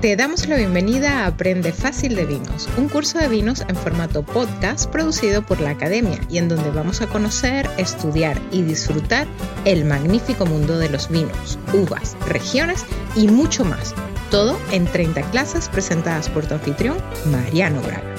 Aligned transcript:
Te 0.00 0.14
damos 0.14 0.46
la 0.46 0.56
bienvenida 0.56 1.24
a 1.24 1.26
Aprende 1.26 1.72
Fácil 1.72 2.14
de 2.14 2.24
Vinos, 2.24 2.68
un 2.76 2.88
curso 2.88 3.18
de 3.18 3.26
vinos 3.26 3.62
en 3.62 3.74
formato 3.74 4.22
podcast 4.22 4.88
producido 4.88 5.42
por 5.42 5.60
la 5.60 5.70
Academia 5.70 6.20
y 6.30 6.38
en 6.38 6.48
donde 6.48 6.70
vamos 6.70 7.02
a 7.02 7.08
conocer, 7.08 7.68
estudiar 7.78 8.40
y 8.52 8.62
disfrutar 8.62 9.26
el 9.64 9.84
magnífico 9.84 10.46
mundo 10.46 10.78
de 10.78 10.88
los 10.88 11.10
vinos, 11.10 11.58
uvas, 11.74 12.16
regiones 12.28 12.86
y 13.16 13.26
mucho 13.26 13.64
más. 13.64 13.92
Todo 14.30 14.56
en 14.70 14.84
30 14.84 15.20
clases 15.32 15.68
presentadas 15.68 16.28
por 16.28 16.46
tu 16.46 16.54
anfitrión, 16.54 16.96
Mariano 17.32 17.82
Braga. 17.82 18.14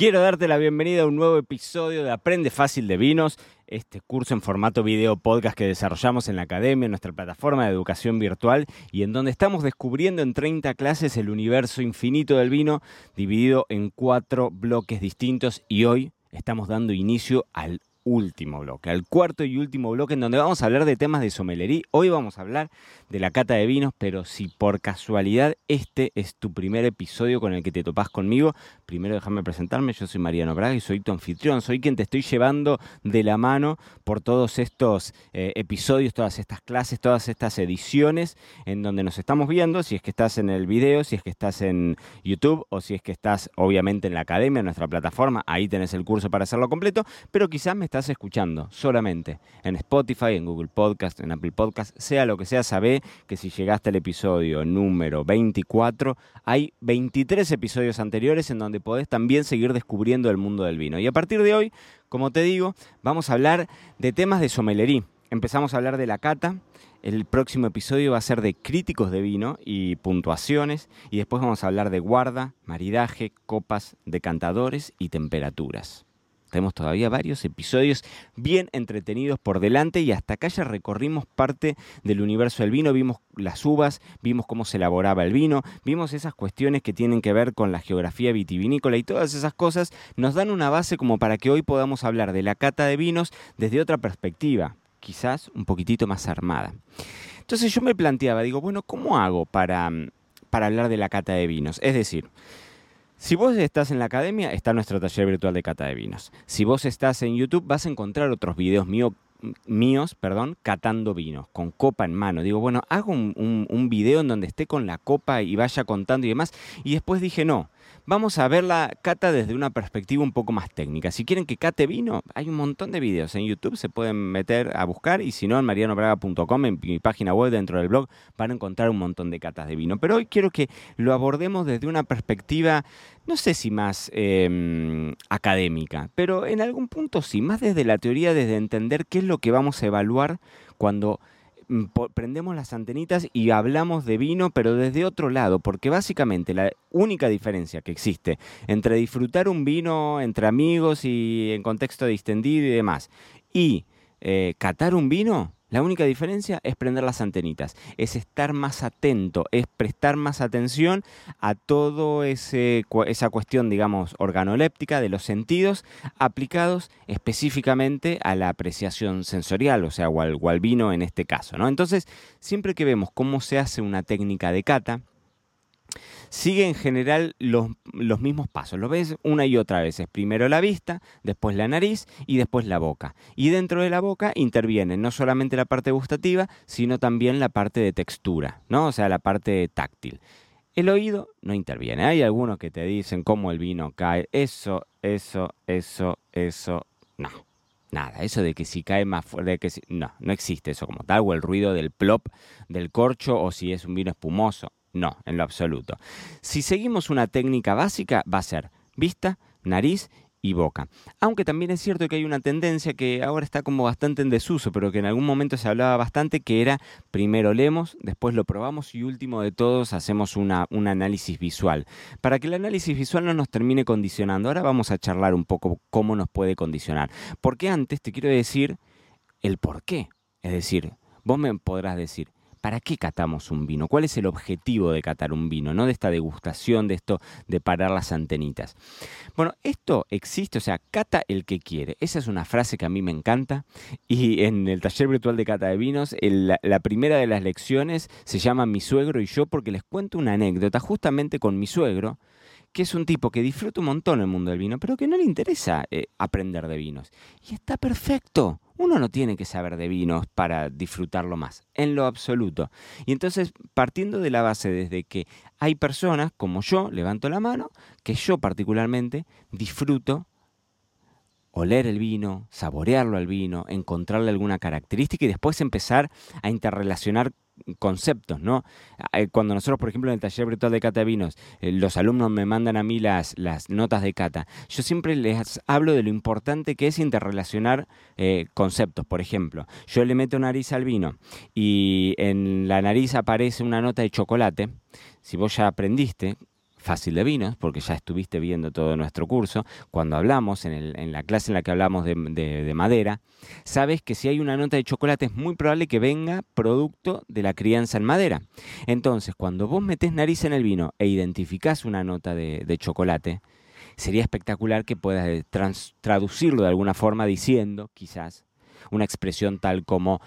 Quiero 0.00 0.22
darte 0.22 0.48
la 0.48 0.56
bienvenida 0.56 1.02
a 1.02 1.06
un 1.06 1.16
nuevo 1.16 1.36
episodio 1.36 2.02
de 2.02 2.10
Aprende 2.10 2.48
Fácil 2.48 2.88
de 2.88 2.96
Vinos, 2.96 3.38
este 3.70 4.00
curso 4.00 4.34
en 4.34 4.42
formato 4.42 4.82
video 4.82 5.16
podcast 5.16 5.56
que 5.56 5.66
desarrollamos 5.66 6.28
en 6.28 6.36
la 6.36 6.42
academia, 6.42 6.86
en 6.86 6.90
nuestra 6.90 7.12
plataforma 7.12 7.64
de 7.64 7.72
educación 7.72 8.18
virtual 8.18 8.66
y 8.90 9.02
en 9.02 9.12
donde 9.12 9.30
estamos 9.30 9.62
descubriendo 9.62 10.22
en 10.22 10.34
30 10.34 10.74
clases 10.74 11.16
el 11.16 11.30
universo 11.30 11.80
infinito 11.80 12.36
del 12.36 12.50
vino 12.50 12.82
dividido 13.16 13.66
en 13.68 13.90
cuatro 13.90 14.50
bloques 14.50 15.00
distintos 15.00 15.62
y 15.68 15.84
hoy 15.84 16.12
estamos 16.32 16.68
dando 16.68 16.92
inicio 16.92 17.46
al 17.52 17.80
último 18.04 18.60
bloque, 18.60 18.90
al 18.90 19.04
cuarto 19.06 19.44
y 19.44 19.58
último 19.58 19.90
bloque 19.90 20.14
en 20.14 20.20
donde 20.20 20.38
vamos 20.38 20.62
a 20.62 20.66
hablar 20.66 20.84
de 20.84 20.96
temas 20.96 21.20
de 21.20 21.30
somelería. 21.30 21.82
Hoy 21.90 22.08
vamos 22.08 22.38
a 22.38 22.42
hablar 22.42 22.70
de 23.08 23.20
la 23.20 23.30
cata 23.30 23.54
de 23.54 23.66
vinos, 23.66 23.92
pero 23.98 24.24
si 24.24 24.48
por 24.48 24.80
casualidad 24.80 25.54
este 25.68 26.12
es 26.14 26.34
tu 26.34 26.52
primer 26.52 26.84
episodio 26.84 27.40
con 27.40 27.52
el 27.52 27.62
que 27.62 27.72
te 27.72 27.84
topás 27.84 28.08
conmigo, 28.08 28.54
primero 28.86 29.14
déjame 29.14 29.42
presentarme, 29.42 29.92
yo 29.92 30.06
soy 30.06 30.20
Mariano 30.20 30.54
Braga 30.54 30.74
y 30.74 30.80
soy 30.80 31.00
tu 31.00 31.12
anfitrión, 31.12 31.60
soy 31.60 31.80
quien 31.80 31.96
te 31.96 32.02
estoy 32.02 32.22
llevando 32.22 32.78
de 33.02 33.22
la 33.22 33.36
mano 33.36 33.76
por 34.04 34.20
todos 34.20 34.58
estos 34.58 35.12
eh, 35.32 35.52
episodios, 35.56 36.14
todas 36.14 36.38
estas 36.38 36.60
clases, 36.60 37.00
todas 37.00 37.28
estas 37.28 37.58
ediciones 37.58 38.36
en 38.64 38.82
donde 38.82 39.02
nos 39.02 39.18
estamos 39.18 39.48
viendo, 39.48 39.82
si 39.82 39.96
es 39.96 40.02
que 40.02 40.10
estás 40.10 40.38
en 40.38 40.50
el 40.50 40.66
video, 40.66 41.04
si 41.04 41.16
es 41.16 41.22
que 41.22 41.30
estás 41.30 41.60
en 41.62 41.96
YouTube 42.24 42.66
o 42.70 42.80
si 42.80 42.94
es 42.94 43.02
que 43.02 43.12
estás 43.12 43.50
obviamente 43.56 44.08
en 44.08 44.14
la 44.14 44.20
academia, 44.20 44.60
en 44.60 44.66
nuestra 44.66 44.88
plataforma, 44.88 45.42
ahí 45.46 45.68
tenés 45.68 45.94
el 45.94 46.04
curso 46.04 46.30
para 46.30 46.44
hacerlo 46.44 46.68
completo, 46.68 47.04
pero 47.30 47.48
quizás 47.48 47.76
me 47.76 47.84
estás 47.84 47.99
escuchando 48.08 48.68
solamente 48.70 49.38
en 49.62 49.76
Spotify, 49.76 50.36
en 50.36 50.46
Google 50.46 50.68
Podcast, 50.68 51.20
en 51.20 51.32
Apple 51.32 51.52
Podcast, 51.52 51.96
sea 51.98 52.26
lo 52.26 52.36
que 52.36 52.46
sea, 52.46 52.62
sabé 52.62 53.02
que 53.26 53.36
si 53.36 53.50
llegaste 53.50 53.90
al 53.90 53.96
episodio 53.96 54.64
número 54.64 55.24
24, 55.24 56.16
hay 56.44 56.72
23 56.80 57.50
episodios 57.52 58.00
anteriores 58.00 58.50
en 58.50 58.58
donde 58.58 58.80
podés 58.80 59.08
también 59.08 59.44
seguir 59.44 59.72
descubriendo 59.72 60.30
el 60.30 60.36
mundo 60.36 60.64
del 60.64 60.78
vino. 60.78 60.98
Y 60.98 61.06
a 61.06 61.12
partir 61.12 61.42
de 61.42 61.54
hoy, 61.54 61.72
como 62.08 62.30
te 62.30 62.42
digo, 62.42 62.74
vamos 63.02 63.30
a 63.30 63.34
hablar 63.34 63.68
de 63.98 64.12
temas 64.12 64.40
de 64.40 64.48
somelería. 64.48 65.04
Empezamos 65.30 65.74
a 65.74 65.76
hablar 65.76 65.96
de 65.96 66.06
la 66.06 66.18
cata, 66.18 66.56
el 67.02 67.24
próximo 67.24 67.66
episodio 67.66 68.12
va 68.12 68.18
a 68.18 68.22
ser 68.22 68.42
de 68.42 68.54
críticos 68.54 69.10
de 69.10 69.22
vino 69.22 69.58
y 69.64 69.96
puntuaciones. 69.96 70.90
Y 71.10 71.16
después 71.16 71.40
vamos 71.40 71.64
a 71.64 71.68
hablar 71.68 71.88
de 71.90 71.98
guarda, 71.98 72.54
maridaje, 72.66 73.32
copas, 73.46 73.96
decantadores 74.04 74.92
y 74.98 75.08
temperaturas. 75.08 76.04
Tenemos 76.50 76.74
todavía 76.74 77.08
varios 77.08 77.44
episodios 77.44 78.04
bien 78.36 78.68
entretenidos 78.72 79.38
por 79.38 79.60
delante 79.60 80.00
y 80.00 80.12
hasta 80.12 80.34
acá 80.34 80.48
ya 80.48 80.64
recorrimos 80.64 81.24
parte 81.26 81.76
del 82.02 82.20
universo 82.20 82.62
del 82.62 82.70
vino, 82.70 82.92
vimos 82.92 83.18
las 83.36 83.64
uvas, 83.64 84.00
vimos 84.22 84.46
cómo 84.46 84.64
se 84.64 84.76
elaboraba 84.76 85.24
el 85.24 85.32
vino, 85.32 85.62
vimos 85.84 86.12
esas 86.12 86.34
cuestiones 86.34 86.82
que 86.82 86.92
tienen 86.92 87.22
que 87.22 87.32
ver 87.32 87.54
con 87.54 87.72
la 87.72 87.80
geografía 87.80 88.32
vitivinícola 88.32 88.96
y 88.96 89.02
todas 89.02 89.34
esas 89.34 89.54
cosas 89.54 89.92
nos 90.16 90.34
dan 90.34 90.50
una 90.50 90.70
base 90.70 90.96
como 90.96 91.18
para 91.18 91.38
que 91.38 91.50
hoy 91.50 91.62
podamos 91.62 92.04
hablar 92.04 92.32
de 92.32 92.42
la 92.42 92.54
cata 92.54 92.86
de 92.86 92.96
vinos 92.96 93.32
desde 93.56 93.80
otra 93.80 93.98
perspectiva, 93.98 94.76
quizás 94.98 95.50
un 95.54 95.64
poquitito 95.64 96.06
más 96.06 96.28
armada. 96.28 96.74
Entonces 97.38 97.72
yo 97.74 97.80
me 97.80 97.94
planteaba, 97.94 98.42
digo, 98.42 98.60
bueno, 98.60 98.82
¿cómo 98.82 99.18
hago 99.18 99.46
para, 99.46 99.90
para 100.50 100.66
hablar 100.66 100.88
de 100.88 100.96
la 100.96 101.08
cata 101.08 101.32
de 101.32 101.46
vinos? 101.46 101.80
Es 101.82 101.94
decir, 101.94 102.28
si 103.20 103.36
vos 103.36 103.54
estás 103.54 103.90
en 103.90 103.98
la 103.98 104.06
academia, 104.06 104.50
está 104.50 104.72
nuestro 104.72 104.98
taller 104.98 105.26
virtual 105.26 105.52
de 105.52 105.62
cata 105.62 105.84
de 105.84 105.94
vinos. 105.94 106.32
Si 106.46 106.64
vos 106.64 106.86
estás 106.86 107.20
en 107.20 107.36
YouTube, 107.36 107.64
vas 107.66 107.84
a 107.84 107.90
encontrar 107.90 108.30
otros 108.30 108.56
videos 108.56 108.86
míos, 109.66 110.14
perdón, 110.14 110.56
catando 110.62 111.12
vinos, 111.12 111.46
con 111.52 111.70
copa 111.70 112.06
en 112.06 112.14
mano. 112.14 112.42
Digo, 112.42 112.60
bueno, 112.60 112.80
hago 112.88 113.12
un 113.12 113.88
video 113.90 114.20
en 114.20 114.28
donde 114.28 114.46
esté 114.46 114.66
con 114.66 114.86
la 114.86 114.96
copa 114.96 115.42
y 115.42 115.54
vaya 115.54 115.84
contando 115.84 116.26
y 116.26 116.30
demás. 116.30 116.54
Y 116.82 116.94
después 116.94 117.20
dije, 117.20 117.44
no, 117.44 117.68
vamos 118.10 118.38
a 118.38 118.48
ver 118.48 118.64
la 118.64 118.92
cata 119.02 119.30
desde 119.30 119.54
una 119.54 119.70
perspectiva 119.70 120.24
un 120.24 120.32
poco 120.32 120.50
más 120.50 120.68
técnica. 120.68 121.12
Si 121.12 121.24
quieren 121.24 121.46
que 121.46 121.56
cate 121.56 121.86
vino, 121.86 122.22
hay 122.34 122.48
un 122.48 122.56
montón 122.56 122.90
de 122.90 122.98
videos 122.98 123.36
en 123.36 123.46
YouTube, 123.46 123.76
se 123.76 123.88
pueden 123.88 124.16
meter 124.16 124.76
a 124.76 124.84
buscar 124.84 125.22
y 125.22 125.30
si 125.30 125.46
no 125.46 125.56
en 125.56 125.64
marianobraga.com, 125.64 126.64
en 126.64 126.80
mi 126.82 126.98
página 126.98 127.34
web 127.34 127.52
dentro 127.52 127.78
del 127.78 127.86
blog, 127.86 128.08
van 128.36 128.50
a 128.50 128.54
encontrar 128.54 128.90
un 128.90 128.98
montón 128.98 129.30
de 129.30 129.38
catas 129.38 129.68
de 129.68 129.76
vino. 129.76 129.98
Pero 129.98 130.16
hoy 130.16 130.26
quiero 130.26 130.50
que 130.50 130.68
lo 130.96 131.12
abordemos 131.12 131.66
desde 131.66 131.86
una 131.86 132.02
perspectiva, 132.02 132.84
no 133.28 133.36
sé 133.36 133.54
si 133.54 133.70
más 133.70 134.10
em, 134.12 135.14
académica, 135.28 136.10
pero 136.16 136.46
en 136.46 136.60
algún 136.60 136.88
punto 136.88 137.22
sí, 137.22 137.40
más 137.40 137.60
desde 137.60 137.84
la 137.84 137.98
teoría, 137.98 138.34
desde 138.34 138.56
entender 138.56 139.06
qué 139.06 139.18
es 139.18 139.24
lo 139.24 139.38
que 139.38 139.52
vamos 139.52 139.84
a 139.84 139.86
evaluar 139.86 140.40
cuando 140.78 141.20
prendemos 142.14 142.56
las 142.56 142.72
antenitas 142.72 143.28
y 143.32 143.50
hablamos 143.50 144.04
de 144.04 144.18
vino, 144.18 144.50
pero 144.50 144.74
desde 144.74 145.04
otro 145.04 145.30
lado, 145.30 145.60
porque 145.60 145.90
básicamente 145.90 146.54
la 146.54 146.72
única 146.90 147.28
diferencia 147.28 147.82
que 147.82 147.92
existe 147.92 148.38
entre 148.66 148.96
disfrutar 148.96 149.48
un 149.48 149.64
vino 149.64 150.20
entre 150.20 150.46
amigos 150.46 151.04
y 151.04 151.52
en 151.52 151.62
contexto 151.62 152.06
distendido 152.06 152.66
y 152.66 152.70
demás, 152.70 153.10
y 153.52 153.84
eh, 154.20 154.54
catar 154.58 154.94
un 154.94 155.08
vino, 155.08 155.52
la 155.70 155.82
única 155.82 156.04
diferencia 156.04 156.60
es 156.62 156.76
prender 156.76 157.04
las 157.04 157.20
antenitas, 157.20 157.76
es 157.96 158.16
estar 158.16 158.52
más 158.52 158.82
atento, 158.82 159.44
es 159.52 159.66
prestar 159.66 160.16
más 160.16 160.40
atención 160.40 161.02
a 161.38 161.54
todo 161.54 162.24
esa 162.24 163.30
cuestión, 163.30 163.70
digamos, 163.70 164.14
organoléptica 164.18 165.00
de 165.00 165.08
los 165.08 165.22
sentidos 165.22 165.84
aplicados 166.18 166.90
específicamente 167.06 168.18
a 168.22 168.34
la 168.34 168.48
apreciación 168.48 169.24
sensorial, 169.24 169.84
o 169.84 169.90
sea, 169.90 170.08
o 170.08 170.20
al, 170.20 170.60
vino 170.60 170.92
en 170.92 171.02
este 171.02 171.24
caso, 171.24 171.56
¿no? 171.56 171.68
Entonces, 171.68 172.06
siempre 172.40 172.74
que 172.74 172.84
vemos 172.84 173.10
cómo 173.14 173.40
se 173.40 173.58
hace 173.58 173.80
una 173.80 174.02
técnica 174.02 174.52
de 174.52 174.62
cata, 174.62 175.00
sigue 176.28 176.66
en 176.66 176.74
general 176.74 177.34
los, 177.38 177.70
mismos 178.20 178.48
pasos. 178.48 178.78
Lo 178.78 178.88
ves 178.88 179.16
una 179.22 179.46
y 179.46 179.56
otra 179.56 179.82
vez. 179.82 180.02
primero 180.10 180.48
la 180.48 180.60
vista, 180.60 181.02
después 181.22 181.56
la 181.56 181.68
nariz 181.68 182.06
y 182.26 182.38
después 182.38 182.66
la 182.66 182.78
boca. 182.78 183.14
Y 183.36 183.50
dentro 183.50 183.82
de 183.82 183.90
la 183.90 184.00
boca 184.00 184.32
interviene 184.34 184.96
no 184.96 185.10
solamente 185.10 185.56
la 185.56 185.64
parte 185.64 185.90
gustativa, 185.90 186.48
sino 186.66 186.98
también 186.98 187.40
la 187.40 187.48
parte 187.48 187.80
de 187.80 187.92
textura, 187.92 188.62
¿no? 188.68 188.86
O 188.86 188.92
sea, 188.92 189.08
la 189.08 189.18
parte 189.18 189.68
táctil. 189.68 190.20
El 190.74 190.88
oído 190.88 191.28
no 191.42 191.52
interviene. 191.52 192.04
Hay 192.04 192.22
algunos 192.22 192.58
que 192.58 192.70
te 192.70 192.84
dicen 192.84 193.24
cómo 193.24 193.50
el 193.50 193.58
vino 193.58 193.92
cae. 193.92 194.28
Eso, 194.32 194.86
eso, 195.02 195.54
eso, 195.66 196.18
eso. 196.32 196.86
No. 197.18 197.28
Nada, 197.90 198.22
eso 198.22 198.42
de 198.42 198.54
que 198.54 198.64
si 198.64 198.84
cae 198.84 199.04
más 199.04 199.24
fuerte, 199.24 199.58
que 199.58 199.68
si, 199.68 199.80
no, 199.88 200.12
no 200.20 200.32
existe 200.32 200.70
eso 200.70 200.86
como 200.86 201.02
tal, 201.02 201.22
o 201.24 201.34
el 201.34 201.42
ruido 201.42 201.74
del 201.74 201.90
plop 201.90 202.28
del 202.68 202.92
corcho, 202.92 203.40
o 203.40 203.50
si 203.50 203.72
es 203.72 203.84
un 203.84 203.96
vino 203.96 204.12
espumoso. 204.12 204.72
No, 204.92 205.16
en 205.24 205.36
lo 205.36 205.44
absoluto. 205.44 205.98
Si 206.40 206.62
seguimos 206.62 207.10
una 207.10 207.26
técnica 207.26 207.74
básica, 207.74 208.24
va 208.32 208.38
a 208.38 208.42
ser 208.42 208.70
vista, 208.96 209.38
nariz 209.62 210.10
y 210.42 210.54
boca. 210.54 210.88
Aunque 211.20 211.44
también 211.44 211.70
es 211.70 211.80
cierto 211.80 212.08
que 212.08 212.16
hay 212.16 212.24
una 212.24 212.40
tendencia 212.40 212.94
que 212.94 213.22
ahora 213.22 213.44
está 213.44 213.62
como 213.62 213.84
bastante 213.84 214.22
en 214.22 214.30
desuso, 214.30 214.72
pero 214.72 214.90
que 214.90 214.98
en 214.98 215.06
algún 215.06 215.26
momento 215.26 215.56
se 215.56 215.68
hablaba 215.68 215.96
bastante, 215.96 216.40
que 216.40 216.62
era 216.62 216.78
primero 217.10 217.52
leemos, 217.52 217.96
después 218.00 218.34
lo 218.34 218.44
probamos 218.44 218.94
y 218.94 219.02
último 219.02 219.42
de 219.42 219.52
todos 219.52 219.92
hacemos 219.92 220.36
una, 220.36 220.66
un 220.70 220.88
análisis 220.88 221.38
visual. 221.38 221.86
Para 222.20 222.38
que 222.38 222.46
el 222.46 222.54
análisis 222.54 222.96
visual 222.96 223.24
no 223.24 223.34
nos 223.34 223.48
termine 223.48 223.84
condicionando, 223.84 224.48
ahora 224.48 224.62
vamos 224.62 224.90
a 224.90 224.98
charlar 224.98 225.34
un 225.34 225.44
poco 225.44 225.80
cómo 225.90 226.16
nos 226.16 226.28
puede 226.28 226.56
condicionar. 226.56 227.10
Porque 227.40 227.68
antes 227.68 228.00
te 228.00 228.12
quiero 228.12 228.28
decir 228.28 228.78
el 229.42 229.58
por 229.58 229.82
qué. 229.82 230.08
Es 230.42 230.52
decir, 230.52 230.94
vos 231.22 231.38
me 231.38 231.54
podrás 231.58 231.96
decir, 231.96 232.28
¿Para 232.60 232.80
qué 232.80 232.96
catamos 232.96 233.50
un 233.50 233.66
vino? 233.66 233.88
¿Cuál 233.88 234.04
es 234.04 234.16
el 234.16 234.26
objetivo 234.26 234.92
de 234.92 235.02
catar 235.02 235.32
un 235.32 235.48
vino? 235.48 235.72
¿No? 235.74 235.86
De 235.86 235.92
esta 235.92 236.10
degustación, 236.10 236.88
de 236.88 236.94
esto 236.94 237.20
de 237.48 237.60
parar 237.60 237.90
las 237.90 238.12
antenitas. 238.12 238.76
Bueno, 239.36 239.54
esto 239.62 240.06
existe, 240.10 240.58
o 240.58 240.60
sea, 240.60 240.80
cata 240.90 241.22
el 241.28 241.44
que 241.44 241.58
quiere. 241.58 241.96
Esa 242.00 242.18
es 242.18 242.26
una 242.26 242.44
frase 242.44 242.76
que 242.76 242.86
a 242.86 242.90
mí 242.90 243.02
me 243.02 243.10
encanta. 243.10 243.64
Y 244.08 244.44
en 244.44 244.68
el 244.68 244.80
taller 244.80 245.08
virtual 245.08 245.36
de 245.36 245.44
cata 245.44 245.66
de 245.68 245.76
vinos, 245.76 246.14
la 246.20 246.80
primera 246.80 247.16
de 247.16 247.26
las 247.26 247.42
lecciones 247.42 248.08
se 248.24 248.38
llama 248.38 248.66
Mi 248.66 248.80
suegro 248.80 249.20
y 249.20 249.26
yo, 249.26 249.46
porque 249.46 249.70
les 249.70 249.82
cuento 249.82 250.18
una 250.18 250.34
anécdota 250.34 250.80
justamente 250.80 251.38
con 251.38 251.58
mi 251.58 251.66
suegro 251.66 252.18
que 252.72 252.82
es 252.82 252.94
un 252.94 253.04
tipo 253.04 253.30
que 253.30 253.42
disfruta 253.42 253.80
un 253.80 253.86
montón 253.86 254.20
el 254.20 254.26
mundo 254.26 254.50
del 254.50 254.60
vino, 254.60 254.78
pero 254.78 254.96
que 254.96 255.08
no 255.08 255.16
le 255.16 255.24
interesa 255.24 255.84
eh, 255.90 256.06
aprender 256.18 256.68
de 256.68 256.76
vinos. 256.76 257.10
Y 257.48 257.54
está 257.54 257.76
perfecto. 257.76 258.60
Uno 258.80 258.98
no 258.98 259.10
tiene 259.10 259.36
que 259.36 259.44
saber 259.44 259.76
de 259.76 259.88
vinos 259.88 260.24
para 260.34 260.70
disfrutarlo 260.70 261.36
más, 261.36 261.64
en 261.74 261.94
lo 261.94 262.06
absoluto. 262.06 262.70
Y 263.04 263.12
entonces, 263.12 263.52
partiendo 263.74 264.20
de 264.20 264.30
la 264.30 264.40
base 264.40 264.70
desde 264.70 265.04
que 265.04 265.26
hay 265.58 265.74
personas, 265.74 266.32
como 266.34 266.62
yo, 266.62 266.90
levanto 266.90 267.28
la 267.28 267.40
mano, 267.40 267.68
que 268.02 268.14
yo 268.14 268.38
particularmente 268.38 269.26
disfruto 269.52 270.26
oler 271.50 271.86
el 271.86 271.98
vino, 271.98 272.46
saborearlo 272.48 273.18
al 273.18 273.26
vino, 273.26 273.66
encontrarle 273.68 274.30
alguna 274.30 274.58
característica 274.58 275.26
y 275.26 275.28
después 275.28 275.60
empezar 275.60 276.10
a 276.42 276.48
interrelacionar 276.48 277.32
conceptos, 277.78 278.40
¿no? 278.40 278.64
Eh, 279.12 279.28
cuando 279.28 279.54
nosotros, 279.54 279.78
por 279.78 279.88
ejemplo, 279.88 280.10
en 280.10 280.14
el 280.14 280.20
taller 280.20 280.46
virtual 280.46 280.72
de 280.72 280.80
cata 280.80 281.04
vinos, 281.04 281.36
eh, 281.60 281.72
los 281.72 281.96
alumnos 281.96 282.30
me 282.30 282.46
mandan 282.46 282.76
a 282.76 282.82
mí 282.82 282.98
las, 282.98 283.38
las 283.38 283.70
notas 283.70 284.02
de 284.02 284.12
cata, 284.12 284.46
yo 284.68 284.82
siempre 284.82 285.16
les 285.16 285.60
hablo 285.66 285.92
de 285.92 286.02
lo 286.02 286.10
importante 286.10 286.76
que 286.76 286.86
es 286.86 286.98
interrelacionar 286.98 287.88
eh, 288.16 288.46
conceptos. 288.54 289.06
Por 289.06 289.20
ejemplo, 289.20 289.66
yo 289.86 290.04
le 290.04 290.14
meto 290.14 290.38
nariz 290.38 290.72
al 290.72 290.84
vino 290.84 291.16
y 291.54 292.14
en 292.18 292.68
la 292.68 292.82
nariz 292.82 293.14
aparece 293.14 293.62
una 293.62 293.80
nota 293.80 294.02
de 294.02 294.10
chocolate. 294.10 294.68
Si 295.22 295.36
vos 295.36 295.56
ya 295.56 295.66
aprendiste 295.66 296.36
fácil 296.80 297.14
de 297.14 297.24
vinos, 297.24 297.56
porque 297.56 297.80
ya 297.80 297.94
estuviste 297.94 298.40
viendo 298.40 298.70
todo 298.72 298.96
nuestro 298.96 299.26
curso, 299.26 299.64
cuando 299.90 300.16
hablamos, 300.16 300.64
en, 300.64 301.12
la 301.12 301.22
clase 301.22 301.50
en 301.52 301.54
la 301.54 301.62
que 301.62 301.70
hablamos 301.70 302.04
de, 302.04 302.72
madera, 302.74 303.20
sabes 303.64 304.02
que 304.02 304.14
si 304.14 304.28
hay 304.28 304.40
una 304.40 304.56
nota 304.56 304.76
de 304.76 304.84
chocolate 304.84 305.26
es 305.26 305.34
muy 305.34 305.56
probable 305.56 305.86
que 305.86 305.98
venga 305.98 306.42
producto 306.54 307.24
de 307.28 307.42
la 307.42 307.54
crianza 307.54 307.98
en 307.98 308.04
madera. 308.04 308.42
Entonces, 308.86 309.34
cuando 309.36 309.68
vos 309.68 309.82
metés 309.82 310.12
nariz 310.12 310.44
en 310.44 310.52
el 310.52 310.62
vino 310.62 310.94
e 310.98 311.06
identificás 311.06 311.84
una 311.84 312.02
nota 312.02 312.34
de, 312.34 312.76
chocolate, 312.78 313.40
sería 313.96 314.22
espectacular 314.22 314.84
que 314.84 314.96
puedas 314.96 315.26
eh, 315.26 315.44
traducirlo 316.00 316.62
de 316.62 316.68
alguna 316.68 316.94
forma 316.94 317.26
diciendo, 317.26 317.90
quizás, 317.92 318.44
una 318.90 319.04
expresión 319.04 319.58
tal 319.58 319.84
como 319.84 320.20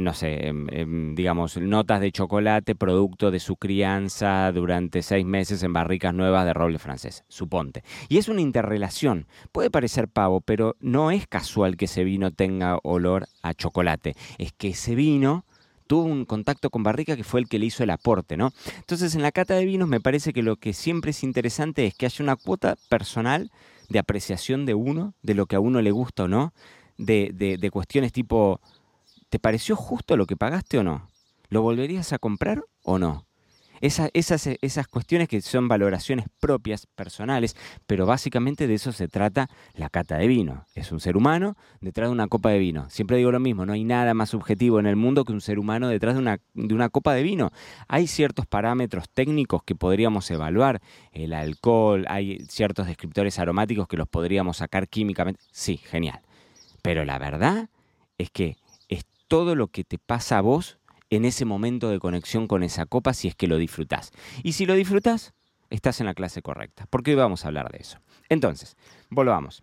no 0.00 0.14
sé, 0.14 0.48
em, 0.48 0.66
em, 0.70 1.14
digamos, 1.14 1.56
notas 1.58 2.00
de 2.00 2.12
chocolate 2.12 2.74
producto 2.74 3.30
de 3.30 3.40
su 3.40 3.56
crianza 3.56 4.50
durante 4.52 5.02
seis 5.02 5.24
meses 5.24 5.62
en 5.62 5.72
barricas 5.72 6.14
nuevas 6.14 6.44
de 6.44 6.54
roble 6.54 6.78
francés, 6.78 7.24
suponte. 7.28 7.84
Y 8.08 8.18
es 8.18 8.28
una 8.28 8.40
interrelación. 8.40 9.26
Puede 9.52 9.70
parecer 9.70 10.08
pavo, 10.08 10.40
pero 10.40 10.76
no 10.80 11.10
es 11.10 11.26
casual 11.26 11.76
que 11.76 11.84
ese 11.84 12.04
vino 12.04 12.30
tenga 12.30 12.78
olor 12.82 13.26
a 13.42 13.54
chocolate. 13.54 14.16
Es 14.38 14.52
que 14.52 14.68
ese 14.68 14.94
vino 14.94 15.44
tuvo 15.86 16.04
un 16.04 16.24
contacto 16.24 16.70
con 16.70 16.82
barrica 16.82 17.16
que 17.16 17.24
fue 17.24 17.40
el 17.40 17.48
que 17.48 17.58
le 17.58 17.66
hizo 17.66 17.82
el 17.82 17.90
aporte, 17.90 18.36
¿no? 18.36 18.52
Entonces, 18.76 19.14
en 19.14 19.22
la 19.22 19.32
cata 19.32 19.54
de 19.54 19.66
vinos 19.66 19.88
me 19.88 20.00
parece 20.00 20.32
que 20.32 20.42
lo 20.42 20.56
que 20.56 20.72
siempre 20.72 21.10
es 21.10 21.22
interesante 21.22 21.86
es 21.86 21.94
que 21.94 22.06
haya 22.06 22.22
una 22.22 22.36
cuota 22.36 22.76
personal 22.88 23.50
de 23.90 23.98
apreciación 23.98 24.64
de 24.64 24.74
uno, 24.74 25.12
de 25.22 25.34
lo 25.34 25.44
que 25.44 25.56
a 25.56 25.60
uno 25.60 25.82
le 25.82 25.90
gusta 25.90 26.24
o 26.24 26.28
no, 26.28 26.54
de, 26.96 27.32
de 27.32 27.70
cuestiones 27.70 28.12
tipo 28.12 28.60
¿Te 29.34 29.40
pareció 29.40 29.74
justo 29.74 30.16
lo 30.16 30.26
que 30.26 30.36
pagaste 30.36 30.78
o 30.78 30.84
no? 30.84 31.08
¿Lo 31.48 31.60
volverías 31.60 32.12
a 32.12 32.20
comprar 32.20 32.62
o 32.84 33.00
no? 33.00 33.26
esas, 33.80 34.08
esas 34.14 34.86
cuestiones 34.86 35.26
que 35.26 35.40
son 35.40 35.66
valoraciones 35.66 36.26
propias, 36.38 36.86
personales, 36.86 37.56
pero 37.88 38.06
básicamente 38.06 38.68
de 38.68 38.74
eso 38.74 38.92
se 38.92 39.08
trata 39.08 39.50
la 39.74 39.90
cata 39.90 40.18
de 40.18 40.28
vino. 40.28 40.66
Es 40.76 40.92
un 40.92 41.00
ser 41.00 41.16
humano 41.16 41.56
detrás 41.80 42.10
de 42.10 42.12
una 42.12 42.28
copa 42.28 42.50
de 42.50 42.60
vino. 42.60 42.88
Siempre 42.90 43.16
digo 43.16 43.32
lo 43.32 43.40
mismo, 43.40 43.66
no 43.66 43.72
hay 43.72 43.82
nada 43.82 44.14
más 44.14 44.30
subjetivo 44.30 44.78
en 44.78 44.86
el 44.86 44.94
mundo 44.94 45.24
que 45.24 45.32
un 45.32 45.40
ser 45.40 45.58
humano 45.58 45.88
detrás 45.88 46.14
de 46.14 46.20
una, 46.20 46.38
de 46.54 46.72
una 46.72 46.88
copa 46.88 47.12
de 47.12 47.24
vino. 47.24 47.50
Hay 47.88 48.06
ciertos 48.06 48.46
parámetros 48.46 49.10
técnicos 49.12 49.64
que 49.64 49.74
podríamos 49.74 50.30
evaluar, 50.30 50.80
el 51.10 51.32
alcohol, 51.32 52.06
hay 52.08 52.38
ciertos 52.48 52.86
descriptores 52.86 53.40
aromáticos 53.40 53.88
que 53.88 53.96
los 53.96 54.06
podríamos 54.06 54.58
sacar 54.58 54.86
químicamente. 54.86 55.40
Sí, 55.50 55.78
genial. 55.78 56.20
Pero 56.82 57.04
la 57.04 57.18
verdad 57.18 57.68
es 58.16 58.30
que 58.30 58.58
todo 59.28 59.54
lo 59.54 59.68
que 59.68 59.84
te 59.84 59.98
pasa 59.98 60.38
a 60.38 60.40
vos 60.40 60.78
en 61.10 61.24
ese 61.24 61.44
momento 61.44 61.90
de 61.90 61.98
conexión 61.98 62.46
con 62.46 62.62
esa 62.62 62.86
copa 62.86 63.14
si 63.14 63.28
es 63.28 63.34
que 63.34 63.46
lo 63.46 63.56
disfrutás. 63.56 64.10
Y 64.42 64.52
si 64.52 64.66
lo 64.66 64.74
disfrutás, 64.74 65.34
estás 65.70 66.00
en 66.00 66.06
la 66.06 66.14
clase 66.14 66.42
correcta, 66.42 66.86
porque 66.90 67.12
hoy 67.12 67.16
vamos 67.16 67.44
a 67.44 67.48
hablar 67.48 67.70
de 67.70 67.78
eso. 67.78 67.98
Entonces, 68.28 68.76
volvamos. 69.10 69.62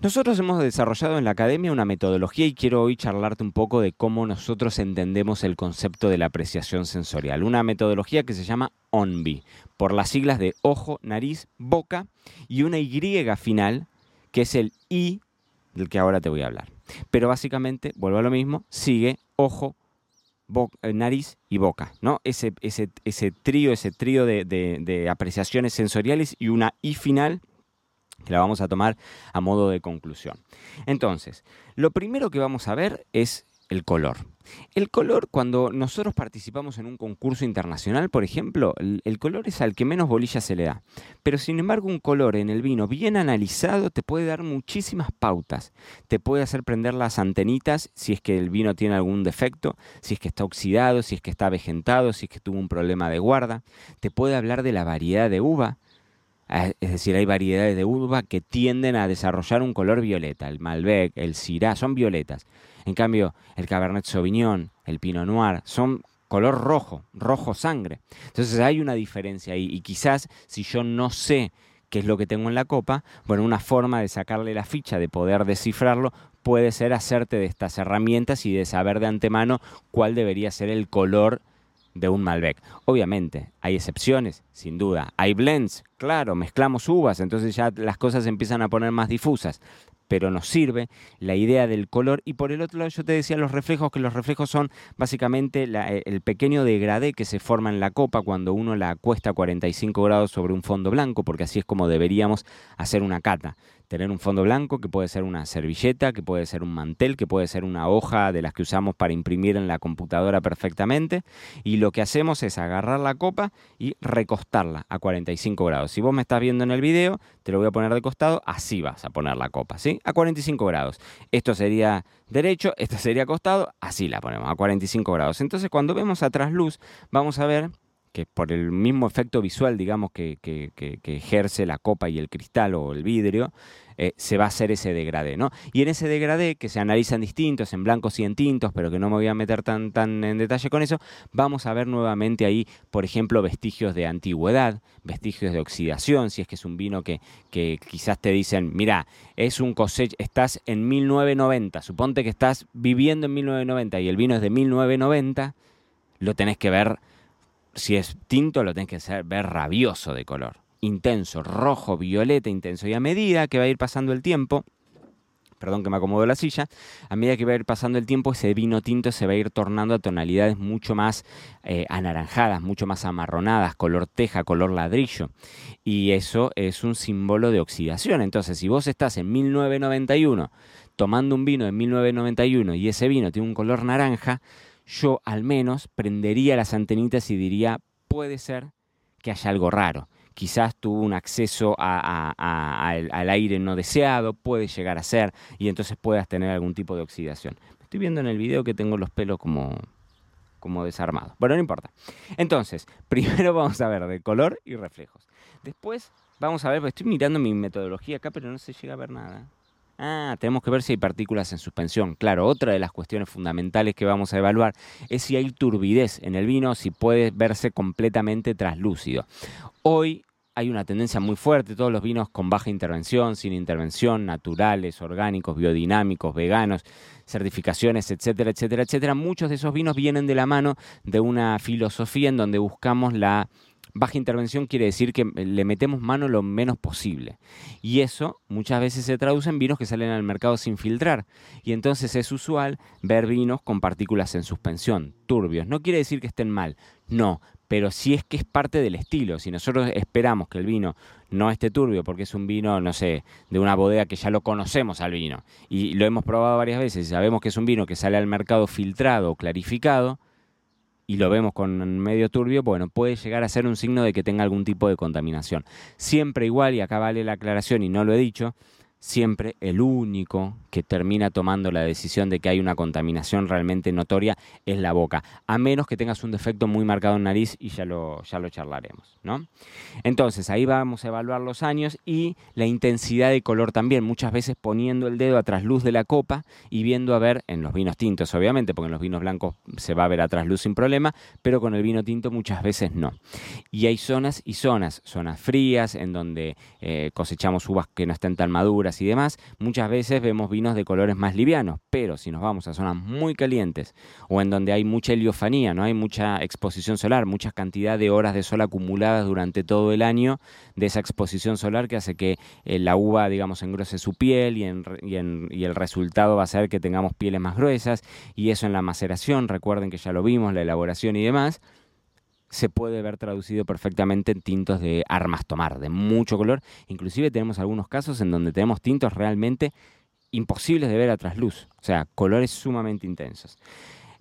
Nosotros 0.00 0.38
hemos 0.38 0.60
desarrollado 0.60 1.18
en 1.18 1.24
la 1.24 1.30
academia 1.30 1.72
una 1.72 1.84
metodología 1.84 2.46
y 2.46 2.54
quiero 2.54 2.82
hoy 2.82 2.96
charlarte 2.96 3.44
un 3.44 3.52
poco 3.52 3.80
de 3.80 3.92
cómo 3.92 4.26
nosotros 4.26 4.78
entendemos 4.78 5.44
el 5.44 5.56
concepto 5.56 6.08
de 6.08 6.18
la 6.18 6.26
apreciación 6.26 6.84
sensorial. 6.84 7.42
Una 7.42 7.62
metodología 7.62 8.24
que 8.24 8.34
se 8.34 8.44
llama 8.44 8.72
ONBI, 8.90 9.44
por 9.76 9.94
las 9.94 10.10
siglas 10.10 10.38
de 10.38 10.54
ojo, 10.62 10.98
nariz, 11.02 11.46
boca 11.58 12.06
y 12.48 12.64
una 12.64 12.78
Y 12.78 13.00
final, 13.36 13.86
que 14.30 14.42
es 14.42 14.54
el 14.56 14.72
I 14.88 15.20
del 15.74 15.88
que 15.88 15.98
ahora 15.98 16.20
te 16.20 16.28
voy 16.28 16.42
a 16.42 16.46
hablar. 16.46 16.73
Pero 17.10 17.28
básicamente, 17.28 17.92
vuelvo 17.96 18.18
a 18.18 18.22
lo 18.22 18.30
mismo, 18.30 18.64
sigue 18.68 19.18
ojo, 19.36 19.76
eh, 20.82 20.92
nariz 20.92 21.38
y 21.48 21.58
boca, 21.58 21.92
¿no? 22.00 22.20
Ese, 22.24 22.52
ese, 22.60 22.90
ese 23.04 23.30
trío, 23.30 23.72
ese 23.72 23.90
trío 23.90 24.26
de, 24.26 24.44
de 24.44 25.08
apreciaciones 25.08 25.72
sensoriales 25.72 26.36
y 26.38 26.48
una 26.48 26.74
I 26.82 26.94
final 26.94 27.40
que 28.24 28.32
la 28.32 28.40
vamos 28.40 28.60
a 28.60 28.68
tomar 28.68 28.96
a 29.32 29.40
modo 29.40 29.70
de 29.70 29.80
conclusión. 29.80 30.38
Entonces, 30.86 31.44
lo 31.74 31.90
primero 31.90 32.30
que 32.30 32.38
vamos 32.38 32.68
a 32.68 32.74
ver 32.74 33.06
es 33.12 33.46
el 33.68 33.84
color. 33.84 34.18
El 34.74 34.90
color, 34.90 35.28
cuando 35.30 35.70
nosotros 35.72 36.14
participamos 36.14 36.78
en 36.78 36.86
un 36.86 36.96
concurso 36.96 37.44
internacional, 37.44 38.10
por 38.10 38.24
ejemplo, 38.24 38.74
el, 38.78 39.18
color 39.18 39.48
es 39.48 39.60
al 39.60 39.74
que 39.74 39.84
menos 39.84 40.08
bolilla 40.08 40.40
se 40.40 40.54
le 40.54 40.64
da. 40.64 40.82
Pero 41.22 41.38
sin 41.38 41.58
embargo, 41.58 41.88
un 41.88 41.98
color 41.98 42.36
en 42.36 42.50
el 42.50 42.60
vino 42.60 42.86
bien 42.86 43.16
analizado 43.16 43.90
te 43.90 44.02
puede 44.02 44.26
dar 44.26 44.42
muchísimas 44.42 45.08
pautas. 45.18 45.72
Te 46.08 46.20
puede 46.20 46.42
hacer 46.42 46.62
prender 46.62 46.94
las 46.94 47.18
antenitas 47.18 47.90
si 47.94 48.12
es 48.12 48.20
que 48.20 48.38
el 48.38 48.50
vino 48.50 48.74
tiene 48.74 48.96
algún 48.96 49.24
defecto, 49.24 49.76
si 50.02 50.14
es 50.14 50.20
que 50.20 50.28
está 50.28 50.44
oxidado, 50.44 51.02
si 51.02 51.14
es 51.14 51.20
que 51.20 51.30
está 51.30 51.46
avejentado, 51.46 52.12
si 52.12 52.26
es 52.26 52.30
que 52.30 52.40
tuvo 52.40 52.58
un 52.58 52.68
problema 52.68 53.08
de 53.08 53.18
guarda. 53.18 53.62
Te 54.00 54.10
puede 54.10 54.36
hablar 54.36 54.62
de 54.62 54.72
la 54.72 54.84
variedad 54.84 55.30
de 55.30 55.40
uva. 55.40 55.78
Ah, 56.48 56.72
es 56.80 56.90
decir, 56.90 57.16
hay 57.16 57.24
variedades 57.24 57.74
de 57.74 57.86
uva 57.86 58.22
que 58.22 58.42
tienden 58.42 58.96
a 58.96 59.08
desarrollar 59.08 59.62
un 59.62 59.72
color 59.72 60.02
violeta. 60.02 60.48
El 60.48 60.60
Malbec, 60.60 61.12
el 61.16 61.34
Syrah, 61.34 61.76
son 61.76 61.94
violetas. 61.94 62.46
En 62.84 62.94
cambio, 62.94 63.34
el 63.56 63.66
Cabernet 63.66 64.04
Sauvignon, 64.04 64.70
el 64.84 64.98
Pinot 64.98 65.26
Noir, 65.26 65.62
son 65.64 66.02
color 66.28 66.60
rojo, 66.60 67.04
rojo 67.12 67.54
sangre. 67.54 68.00
Entonces 68.26 68.58
hay 68.60 68.80
una 68.80 68.94
diferencia 68.94 69.54
ahí. 69.54 69.68
Y 69.70 69.80
quizás 69.80 70.28
si 70.46 70.62
yo 70.62 70.82
no 70.82 71.10
sé 71.10 71.52
qué 71.90 72.00
es 72.00 72.04
lo 72.04 72.16
que 72.16 72.26
tengo 72.26 72.48
en 72.48 72.54
la 72.54 72.64
copa, 72.64 73.04
bueno, 73.26 73.44
una 73.44 73.60
forma 73.60 74.00
de 74.00 74.08
sacarle 74.08 74.52
la 74.52 74.64
ficha, 74.64 74.98
de 74.98 75.08
poder 75.08 75.44
descifrarlo, 75.44 76.12
puede 76.42 76.72
ser 76.72 76.92
hacerte 76.92 77.36
de 77.36 77.46
estas 77.46 77.78
herramientas 77.78 78.46
y 78.46 78.54
de 78.54 78.64
saber 78.64 79.00
de 79.00 79.06
antemano 79.06 79.60
cuál 79.90 80.14
debería 80.14 80.50
ser 80.50 80.68
el 80.68 80.88
color 80.88 81.40
de 81.94 82.08
un 82.08 82.22
Malbec. 82.22 82.60
Obviamente, 82.84 83.52
hay 83.60 83.76
excepciones, 83.76 84.42
sin 84.52 84.76
duda. 84.76 85.12
Hay 85.16 85.34
blends, 85.34 85.84
claro, 85.96 86.34
mezclamos 86.34 86.88
uvas, 86.88 87.20
entonces 87.20 87.54
ya 87.54 87.70
las 87.76 87.96
cosas 87.96 88.26
empiezan 88.26 88.60
a 88.62 88.68
poner 88.68 88.90
más 88.90 89.08
difusas 89.08 89.60
pero 90.14 90.30
nos 90.30 90.46
sirve 90.46 90.88
la 91.18 91.34
idea 91.34 91.66
del 91.66 91.88
color. 91.88 92.22
Y 92.24 92.34
por 92.34 92.52
el 92.52 92.62
otro 92.62 92.78
lado 92.78 92.88
yo 92.88 93.02
te 93.02 93.10
decía 93.10 93.36
los 93.36 93.50
reflejos, 93.50 93.90
que 93.90 93.98
los 93.98 94.12
reflejos 94.12 94.48
son 94.48 94.70
básicamente 94.96 95.64
eh, 95.64 96.02
el 96.06 96.20
pequeño 96.20 96.62
degradé 96.62 97.14
que 97.14 97.24
se 97.24 97.40
forma 97.40 97.68
en 97.68 97.80
la 97.80 97.90
copa 97.90 98.22
cuando 98.22 98.54
uno 98.54 98.76
la 98.76 98.90
acuesta 98.90 99.30
a 99.30 99.32
45 99.32 100.04
grados 100.04 100.30
sobre 100.30 100.52
un 100.52 100.62
fondo 100.62 100.92
blanco, 100.92 101.24
porque 101.24 101.42
así 101.42 101.58
es 101.58 101.64
como 101.64 101.88
deberíamos 101.88 102.46
hacer 102.76 103.02
una 103.02 103.20
cata 103.20 103.56
tener 103.88 104.10
un 104.10 104.18
fondo 104.18 104.42
blanco, 104.42 104.78
que 104.78 104.88
puede 104.88 105.08
ser 105.08 105.22
una 105.22 105.46
servilleta, 105.46 106.12
que 106.12 106.22
puede 106.22 106.46
ser 106.46 106.62
un 106.62 106.72
mantel, 106.72 107.16
que 107.16 107.26
puede 107.26 107.46
ser 107.46 107.64
una 107.64 107.88
hoja 107.88 108.32
de 108.32 108.42
las 108.42 108.52
que 108.52 108.62
usamos 108.62 108.94
para 108.94 109.12
imprimir 109.12 109.56
en 109.56 109.68
la 109.68 109.78
computadora 109.78 110.40
perfectamente. 110.40 111.22
Y 111.62 111.76
lo 111.76 111.92
que 111.92 112.02
hacemos 112.02 112.42
es 112.42 112.58
agarrar 112.58 113.00
la 113.00 113.14
copa 113.14 113.52
y 113.78 113.96
recostarla 114.00 114.86
a 114.88 114.98
45 114.98 115.64
grados. 115.64 115.90
Si 115.90 116.00
vos 116.00 116.12
me 116.12 116.22
estás 116.22 116.40
viendo 116.40 116.64
en 116.64 116.70
el 116.70 116.80
video, 116.80 117.18
te 117.42 117.52
lo 117.52 117.58
voy 117.58 117.66
a 117.66 117.70
poner 117.70 117.92
de 117.92 118.00
costado, 118.00 118.42
así 118.46 118.82
vas 118.82 119.04
a 119.04 119.10
poner 119.10 119.36
la 119.36 119.50
copa, 119.50 119.78
¿sí? 119.78 120.00
A 120.04 120.12
45 120.12 120.64
grados. 120.66 120.98
Esto 121.30 121.54
sería 121.54 122.04
derecho, 122.28 122.72
esto 122.76 122.96
sería 122.96 123.24
acostado, 123.24 123.72
así 123.80 124.08
la 124.08 124.20
ponemos, 124.20 124.50
a 124.50 124.54
45 124.54 125.12
grados. 125.12 125.40
Entonces 125.40 125.68
cuando 125.70 125.94
vemos 125.94 126.22
a 126.22 126.30
trasluz, 126.30 126.78
vamos 127.10 127.38
a 127.38 127.46
ver 127.46 127.70
que 128.14 128.26
por 128.26 128.52
el 128.52 128.70
mismo 128.70 129.08
efecto 129.08 129.42
visual, 129.42 129.76
digamos, 129.76 130.12
que, 130.12 130.38
que, 130.40 130.70
ejerce 131.02 131.66
la 131.66 131.78
copa 131.78 132.08
y 132.08 132.20
el 132.20 132.28
cristal 132.28 132.76
o 132.76 132.92
el 132.92 133.02
vidrio, 133.02 133.52
eh, 133.98 134.12
se 134.16 134.38
va 134.38 134.44
a 134.44 134.48
hacer 134.48 134.70
ese 134.70 134.94
degradé, 134.94 135.36
¿no? 135.36 135.50
Y 135.72 135.82
en 135.82 135.88
ese 135.88 136.06
degradé, 136.06 136.54
que 136.54 136.68
se 136.68 136.78
analizan 136.78 137.22
distintos, 137.22 137.72
en 137.72 137.82
blancos 137.82 138.20
y 138.20 138.24
en 138.24 138.36
tintos, 138.36 138.72
pero 138.72 138.92
que 138.92 139.00
no 139.00 139.10
me 139.10 139.16
voy 139.16 139.26
a 139.26 139.34
meter 139.34 139.64
tan, 139.64 139.90
tan 139.90 140.22
en 140.22 140.38
detalle 140.38 140.70
con 140.70 140.82
eso, 140.82 141.00
vamos 141.32 141.66
a 141.66 141.74
ver 141.74 141.88
nuevamente 141.88 142.46
ahí, 142.46 142.68
por 142.92 143.04
ejemplo, 143.04 143.42
vestigios 143.42 143.96
de 143.96 144.06
antigüedad, 144.06 144.80
vestigios 145.02 145.52
de 145.52 145.58
oxidación, 145.58 146.30
si 146.30 146.40
es 146.40 146.46
que 146.46 146.54
es 146.54 146.64
un 146.64 146.76
vino 146.76 147.02
que, 147.02 147.20
que 147.50 147.80
quizás 147.90 148.20
te 148.20 148.30
dicen, 148.30 148.70
mira, 148.76 149.08
es 149.34 149.58
un 149.58 149.74
cosecha, 149.74 150.14
estás 150.18 150.60
en 150.66 150.86
1990, 150.86 151.82
suponte 151.82 152.22
que 152.22 152.30
estás 152.30 152.66
viviendo 152.74 153.26
en 153.26 153.34
1990 153.34 153.98
y 153.98 154.08
el 154.08 154.16
vino 154.16 154.36
es 154.36 154.40
de 154.40 154.50
1990, 154.50 155.54
lo 156.20 156.34
tenés 156.34 156.56
que 156.56 156.70
ver 156.70 157.00
si 157.74 157.96
es 157.96 158.16
tinto, 158.26 158.64
lo 158.64 158.74
tenés 158.74 159.04
que 159.04 159.22
ver 159.22 159.46
rabioso 159.46 160.14
de 160.14 160.24
color, 160.24 160.58
intenso, 160.80 161.42
rojo, 161.42 161.96
violeta, 161.96 162.50
intenso. 162.50 162.86
Y 162.86 162.94
a 162.94 163.00
medida 163.00 163.48
que 163.48 163.58
va 163.58 163.64
a 163.64 163.68
ir 163.68 163.78
pasando 163.78 164.12
el 164.12 164.22
tiempo, 164.22 164.64
perdón 165.58 165.82
que 165.82 165.90
me 165.90 165.96
acomodo 165.96 166.26
la 166.26 166.34
silla, 166.34 166.66
a 167.08 167.16
medida 167.16 167.36
que 167.36 167.44
va 167.44 167.52
a 167.52 167.54
ir 167.54 167.64
pasando 167.64 167.98
el 167.98 168.06
tiempo, 168.06 168.32
ese 168.32 168.52
vino 168.52 168.82
tinto 168.82 169.12
se 169.12 169.26
va 169.26 169.32
a 169.32 169.36
ir 169.36 169.50
tornando 169.50 169.94
a 169.94 169.98
tonalidades 169.98 170.58
mucho 170.58 170.94
más 170.94 171.24
eh, 171.62 171.86
anaranjadas, 171.88 172.60
mucho 172.60 172.86
más 172.86 173.04
amarronadas, 173.04 173.74
color 173.74 174.06
teja, 174.06 174.44
color 174.44 174.72
ladrillo. 174.72 175.30
Y 175.82 176.12
eso 176.12 176.50
es 176.54 176.84
un 176.84 176.94
símbolo 176.94 177.50
de 177.50 177.60
oxidación. 177.60 178.20
Entonces, 178.20 178.58
si 178.58 178.68
vos 178.68 178.86
estás 178.86 179.16
en 179.16 179.32
1991 179.32 180.50
tomando 180.96 181.34
un 181.34 181.44
vino 181.44 181.64
de 181.64 181.72
1991 181.72 182.74
y 182.74 182.88
ese 182.88 183.08
vino 183.08 183.32
tiene 183.32 183.48
un 183.48 183.54
color 183.54 183.84
naranja, 183.84 184.40
yo 184.86 185.20
al 185.24 185.44
menos 185.44 185.88
prendería 185.88 186.56
las 186.56 186.74
antenitas 186.74 187.30
y 187.30 187.36
diría, 187.36 187.78
puede 188.08 188.38
ser 188.38 188.72
que 189.22 189.30
haya 189.30 189.50
algo 189.50 189.70
raro. 189.70 190.08
Quizás 190.34 190.74
tuvo 190.76 191.00
un 191.00 191.12
acceso 191.12 191.76
al 191.78 193.30
aire 193.30 193.58
no 193.58 193.76
deseado, 193.76 194.34
puede 194.34 194.66
llegar 194.66 194.98
a 194.98 195.02
ser, 195.02 195.32
y 195.58 195.68
entonces 195.68 195.96
puedas 196.00 196.26
tener 196.28 196.50
algún 196.50 196.74
tipo 196.74 196.96
de 196.96 197.02
oxidación. 197.02 197.56
Estoy 197.80 198.00
viendo 198.00 198.20
en 198.20 198.26
el 198.26 198.36
video 198.36 198.64
que 198.64 198.74
tengo 198.74 198.96
los 198.96 199.10
pelos 199.10 199.38
como, 199.38 199.78
como 200.58 200.84
desarmados. 200.84 201.34
Bueno, 201.38 201.54
no 201.54 201.60
importa. 201.60 201.92
Entonces, 202.36 202.86
primero 203.08 203.54
vamos 203.54 203.80
a 203.80 203.88
ver 203.88 204.06
de 204.06 204.20
color 204.20 204.60
y 204.64 204.74
reflejos. 204.74 205.28
Después 205.62 206.10
vamos 206.40 206.64
a 206.64 206.70
ver, 206.70 206.84
estoy 206.84 207.06
mirando 207.06 207.38
mi 207.38 207.54
metodología 207.54 208.16
acá, 208.16 208.30
pero 208.30 208.50
no 208.50 208.58
se 208.58 208.72
llega 208.72 208.94
a 208.94 208.96
ver 208.96 209.10
nada. 209.10 209.48
Ah, 209.98 210.36
tenemos 210.40 210.62
que 210.62 210.70
ver 210.70 210.82
si 210.82 210.92
hay 210.92 210.96
partículas 210.96 211.52
en 211.52 211.58
suspensión. 211.58 212.14
Claro, 212.16 212.46
otra 212.46 212.72
de 212.72 212.78
las 212.78 212.90
cuestiones 212.90 213.28
fundamentales 213.28 213.94
que 213.94 214.04
vamos 214.04 214.32
a 214.32 214.38
evaluar 214.38 214.74
es 215.08 215.22
si 215.22 215.36
hay 215.36 215.50
turbidez 215.50 216.20
en 216.22 216.34
el 216.34 216.46
vino, 216.46 216.74
si 216.74 216.90
puede 216.90 217.30
verse 217.30 217.70
completamente 217.70 218.54
traslúcido. 218.54 219.26
Hoy 219.82 220.24
hay 220.56 220.70
una 220.70 220.84
tendencia 220.84 221.18
muy 221.18 221.36
fuerte, 221.36 221.74
todos 221.74 221.90
los 221.90 222.02
vinos 222.02 222.28
con 222.28 222.48
baja 222.48 222.70
intervención, 222.70 223.34
sin 223.34 223.52
intervención, 223.52 224.24
naturales, 224.24 225.02
orgánicos, 225.02 225.56
biodinámicos, 225.56 226.34
veganos, 226.34 226.82
certificaciones, 227.26 228.10
etcétera, 228.10 228.50
etcétera, 228.50 228.82
etcétera. 228.84 229.14
Muchos 229.14 229.48
de 229.48 229.56
esos 229.56 229.72
vinos 229.72 229.96
vienen 229.96 230.26
de 230.26 230.34
la 230.34 230.46
mano 230.46 230.76
de 231.02 231.18
una 231.20 231.58
filosofía 231.58 232.28
en 232.28 232.36
donde 232.36 232.58
buscamos 232.58 233.14
la 233.14 233.48
Baja 233.96 234.18
intervención 234.18 234.66
quiere 234.66 234.86
decir 234.86 235.12
que 235.12 235.24
le 235.24 235.64
metemos 235.64 236.00
mano 236.00 236.26
lo 236.26 236.42
menos 236.42 236.76
posible. 236.76 237.38
Y 237.80 238.00
eso 238.00 238.40
muchas 238.48 238.80
veces 238.80 239.04
se 239.04 239.18
traduce 239.18 239.50
en 239.50 239.60
vinos 239.60 239.78
que 239.78 239.86
salen 239.86 240.10
al 240.10 240.24
mercado 240.24 240.56
sin 240.56 240.76
filtrar. 240.76 241.26
Y 241.62 241.72
entonces 241.72 242.16
es 242.16 242.32
usual 242.32 242.78
ver 243.02 243.26
vinos 243.26 243.62
con 243.62 243.80
partículas 243.80 244.34
en 244.34 244.42
suspensión, 244.42 245.14
turbios. 245.26 245.68
No 245.68 245.80
quiere 245.80 245.98
decir 245.98 246.20
que 246.20 246.26
estén 246.26 246.50
mal, 246.50 246.76
no, 247.06 247.40
pero 247.68 247.90
sí 247.90 248.14
es 248.14 248.24
que 248.24 248.36
es 248.36 248.44
parte 248.44 248.80
del 248.80 248.94
estilo. 248.94 249.38
Si 249.38 249.50
nosotros 249.50 249.90
esperamos 249.94 250.48
que 250.48 250.58
el 250.58 250.66
vino 250.66 250.96
no 251.30 251.50
esté 251.50 251.70
turbio, 251.70 252.04
porque 252.04 252.24
es 252.24 252.34
un 252.34 252.46
vino, 252.46 252.80
no 252.80 252.92
sé, 252.92 253.24
de 253.50 253.58
una 253.58 253.74
bodega 253.74 254.06
que 254.06 254.16
ya 254.16 254.30
lo 254.30 254.40
conocemos 254.42 255.00
al 255.00 255.12
vino 255.12 255.44
y 255.68 255.94
lo 255.94 256.04
hemos 256.04 256.24
probado 256.24 256.58
varias 256.58 256.80
veces 256.80 257.06
y 257.06 257.10
sabemos 257.10 257.40
que 257.40 257.48
es 257.48 257.56
un 257.56 257.64
vino 257.64 257.86
que 257.86 257.96
sale 257.96 258.16
al 258.16 258.26
mercado 258.26 258.66
filtrado 258.66 259.30
o 259.30 259.36
clarificado, 259.36 260.18
y 261.06 261.16
lo 261.16 261.30
vemos 261.30 261.52
con 261.52 261.98
medio 261.98 262.28
turbio, 262.28 262.62
bueno, 262.62 262.88
puede 262.88 263.16
llegar 263.16 263.44
a 263.44 263.48
ser 263.48 263.66
un 263.66 263.76
signo 263.76 264.02
de 264.02 264.12
que 264.12 264.22
tenga 264.22 264.42
algún 264.42 264.64
tipo 264.64 264.88
de 264.88 264.96
contaminación. 264.96 265.64
Siempre 265.96 266.46
igual, 266.46 266.74
y 266.74 266.80
acá 266.80 266.98
vale 266.98 267.24
la 267.24 267.32
aclaración 267.32 267.82
y 267.82 267.88
no 267.88 268.04
lo 268.04 268.14
he 268.14 268.18
dicho, 268.18 268.54
siempre 269.04 269.54
el 269.60 269.82
único 269.82 270.56
que 270.70 270.82
termina 270.82 271.30
tomando 271.30 271.70
la 271.70 271.82
decisión 271.82 272.30
de 272.30 272.40
que 272.40 272.48
hay 272.48 272.58
una 272.58 272.74
contaminación 272.74 273.48
realmente 273.48 273.92
notoria 273.92 274.38
es 274.64 274.78
la 274.78 274.92
boca, 274.92 275.22
a 275.46 275.58
menos 275.58 275.86
que 275.86 275.98
tengas 275.98 276.24
un 276.24 276.30
defecto 276.30 276.66
muy 276.66 276.86
marcado 276.86 277.16
en 277.16 277.24
nariz 277.24 277.54
y 277.60 277.68
ya 277.68 277.84
lo, 277.84 278.22
ya 278.22 278.38
lo 278.38 278.48
charlaremos. 278.48 279.18
¿no? 279.22 279.46
Entonces 280.04 280.48
ahí 280.48 280.64
vamos 280.64 281.04
a 281.04 281.08
evaluar 281.08 281.42
los 281.42 281.62
años 281.62 281.98
y 282.06 282.36
la 282.54 282.64
intensidad 282.64 283.28
de 283.28 283.42
color 283.42 283.72
también, 283.72 284.04
muchas 284.04 284.32
veces 284.32 284.56
poniendo 284.58 285.06
el 285.06 285.18
dedo 285.18 285.36
a 285.36 285.42
trasluz 285.42 285.84
de 285.84 285.92
la 285.92 286.04
copa 286.04 286.44
y 286.70 286.82
viendo 286.82 287.14
a 287.14 287.18
ver, 287.18 287.44
en 287.46 287.60
los 287.60 287.74
vinos 287.74 287.98
tintos 287.98 288.34
obviamente, 288.34 288.72
porque 288.72 288.86
en 288.86 288.92
los 288.92 289.02
vinos 289.02 289.20
blancos 289.20 289.54
se 289.76 289.92
va 289.92 290.06
a 290.06 290.08
ver 290.08 290.22
a 290.22 290.28
trasluz 290.28 290.62
sin 290.62 290.74
problema, 290.74 291.14
pero 291.42 291.60
con 291.60 291.74
el 291.74 291.82
vino 291.82 292.02
tinto 292.02 292.30
muchas 292.30 292.62
veces 292.62 292.94
no. 292.94 293.12
Y 293.70 293.86
hay 293.86 293.98
zonas 293.98 294.40
y 294.46 294.54
zonas, 294.54 295.02
zonas 295.04 295.38
frías 295.38 295.94
en 295.94 296.14
donde 296.14 296.56
eh, 296.80 297.10
cosechamos 297.12 297.68
uvas 297.68 297.86
que 297.94 298.06
no 298.06 298.14
estén 298.14 298.34
tan 298.34 298.50
maduras, 298.50 298.93
y 299.00 299.06
demás, 299.06 299.38
muchas 299.58 299.90
veces 299.90 300.20
vemos 300.22 300.50
vinos 300.50 300.74
de 300.74 300.84
colores 300.84 301.16
más 301.16 301.34
livianos, 301.34 301.80
pero 301.90 302.16
si 302.16 302.30
nos 302.30 302.42
vamos 302.42 302.66
a 302.68 302.74
zonas 302.74 302.96
muy 302.96 303.34
calientes 303.34 303.94
o 304.28 304.40
en 304.40 304.50
donde 304.50 304.72
hay 304.72 304.84
mucha 304.84 305.12
heliofanía, 305.12 305.74
no 305.74 305.82
hay 305.82 305.94
mucha 305.94 306.42
exposición 306.42 306.98
solar, 306.98 307.26
mucha 307.26 307.52
cantidad 307.52 307.98
de 307.98 308.10
horas 308.10 308.34
de 308.34 308.42
sol 308.42 308.60
acumuladas 308.60 309.26
durante 309.26 309.64
todo 309.64 309.92
el 309.92 310.02
año 310.02 310.38
de 310.76 310.86
esa 310.86 311.00
exposición 311.00 311.56
solar 311.56 311.88
que 311.88 311.96
hace 311.96 312.14
que 312.14 312.36
eh, 312.64 312.78
la 312.78 312.96
uva, 312.96 313.28
digamos, 313.28 313.62
engrose 313.62 313.98
su 313.98 314.14
piel 314.14 314.56
y, 314.58 314.64
y 314.64 315.64
el 315.64 315.74
resultado 315.74 316.36
va 316.36 316.44
a 316.44 316.46
ser 316.46 316.68
que 316.68 316.80
tengamos 316.80 317.14
pieles 317.14 317.40
más 317.40 317.56
gruesas 317.56 318.02
y 318.34 318.50
eso 318.50 318.66
en 318.66 318.72
la 318.72 318.82
maceración, 318.82 319.48
recuerden 319.48 319.90
que 319.90 319.96
ya 319.96 320.12
lo 320.12 320.22
vimos, 320.22 320.52
la 320.52 320.62
elaboración 320.62 321.16
y 321.16 321.24
demás 321.24 321.60
se 322.54 322.68
puede 322.68 323.02
ver 323.02 323.18
traducido 323.18 323.64
perfectamente 323.64 324.30
en 324.30 324.40
tintos 324.40 324.80
de 324.80 325.02
armas 325.08 325.44
tomar, 325.44 325.80
de 325.80 325.88
mucho 325.88 326.38
color. 326.38 326.60
Inclusive 326.86 327.32
tenemos 327.32 327.58
algunos 327.58 327.88
casos 327.88 328.20
en 328.20 328.30
donde 328.30 328.52
tenemos 328.52 328.80
tintos 328.80 329.12
realmente 329.12 329.72
imposibles 330.30 330.88
de 330.88 330.96
ver 330.96 331.10
a 331.10 331.16
trasluz, 331.16 331.68
o 331.76 331.82
sea, 331.82 332.06
colores 332.14 332.52
sumamente 332.52 333.06
intensos. 333.06 333.56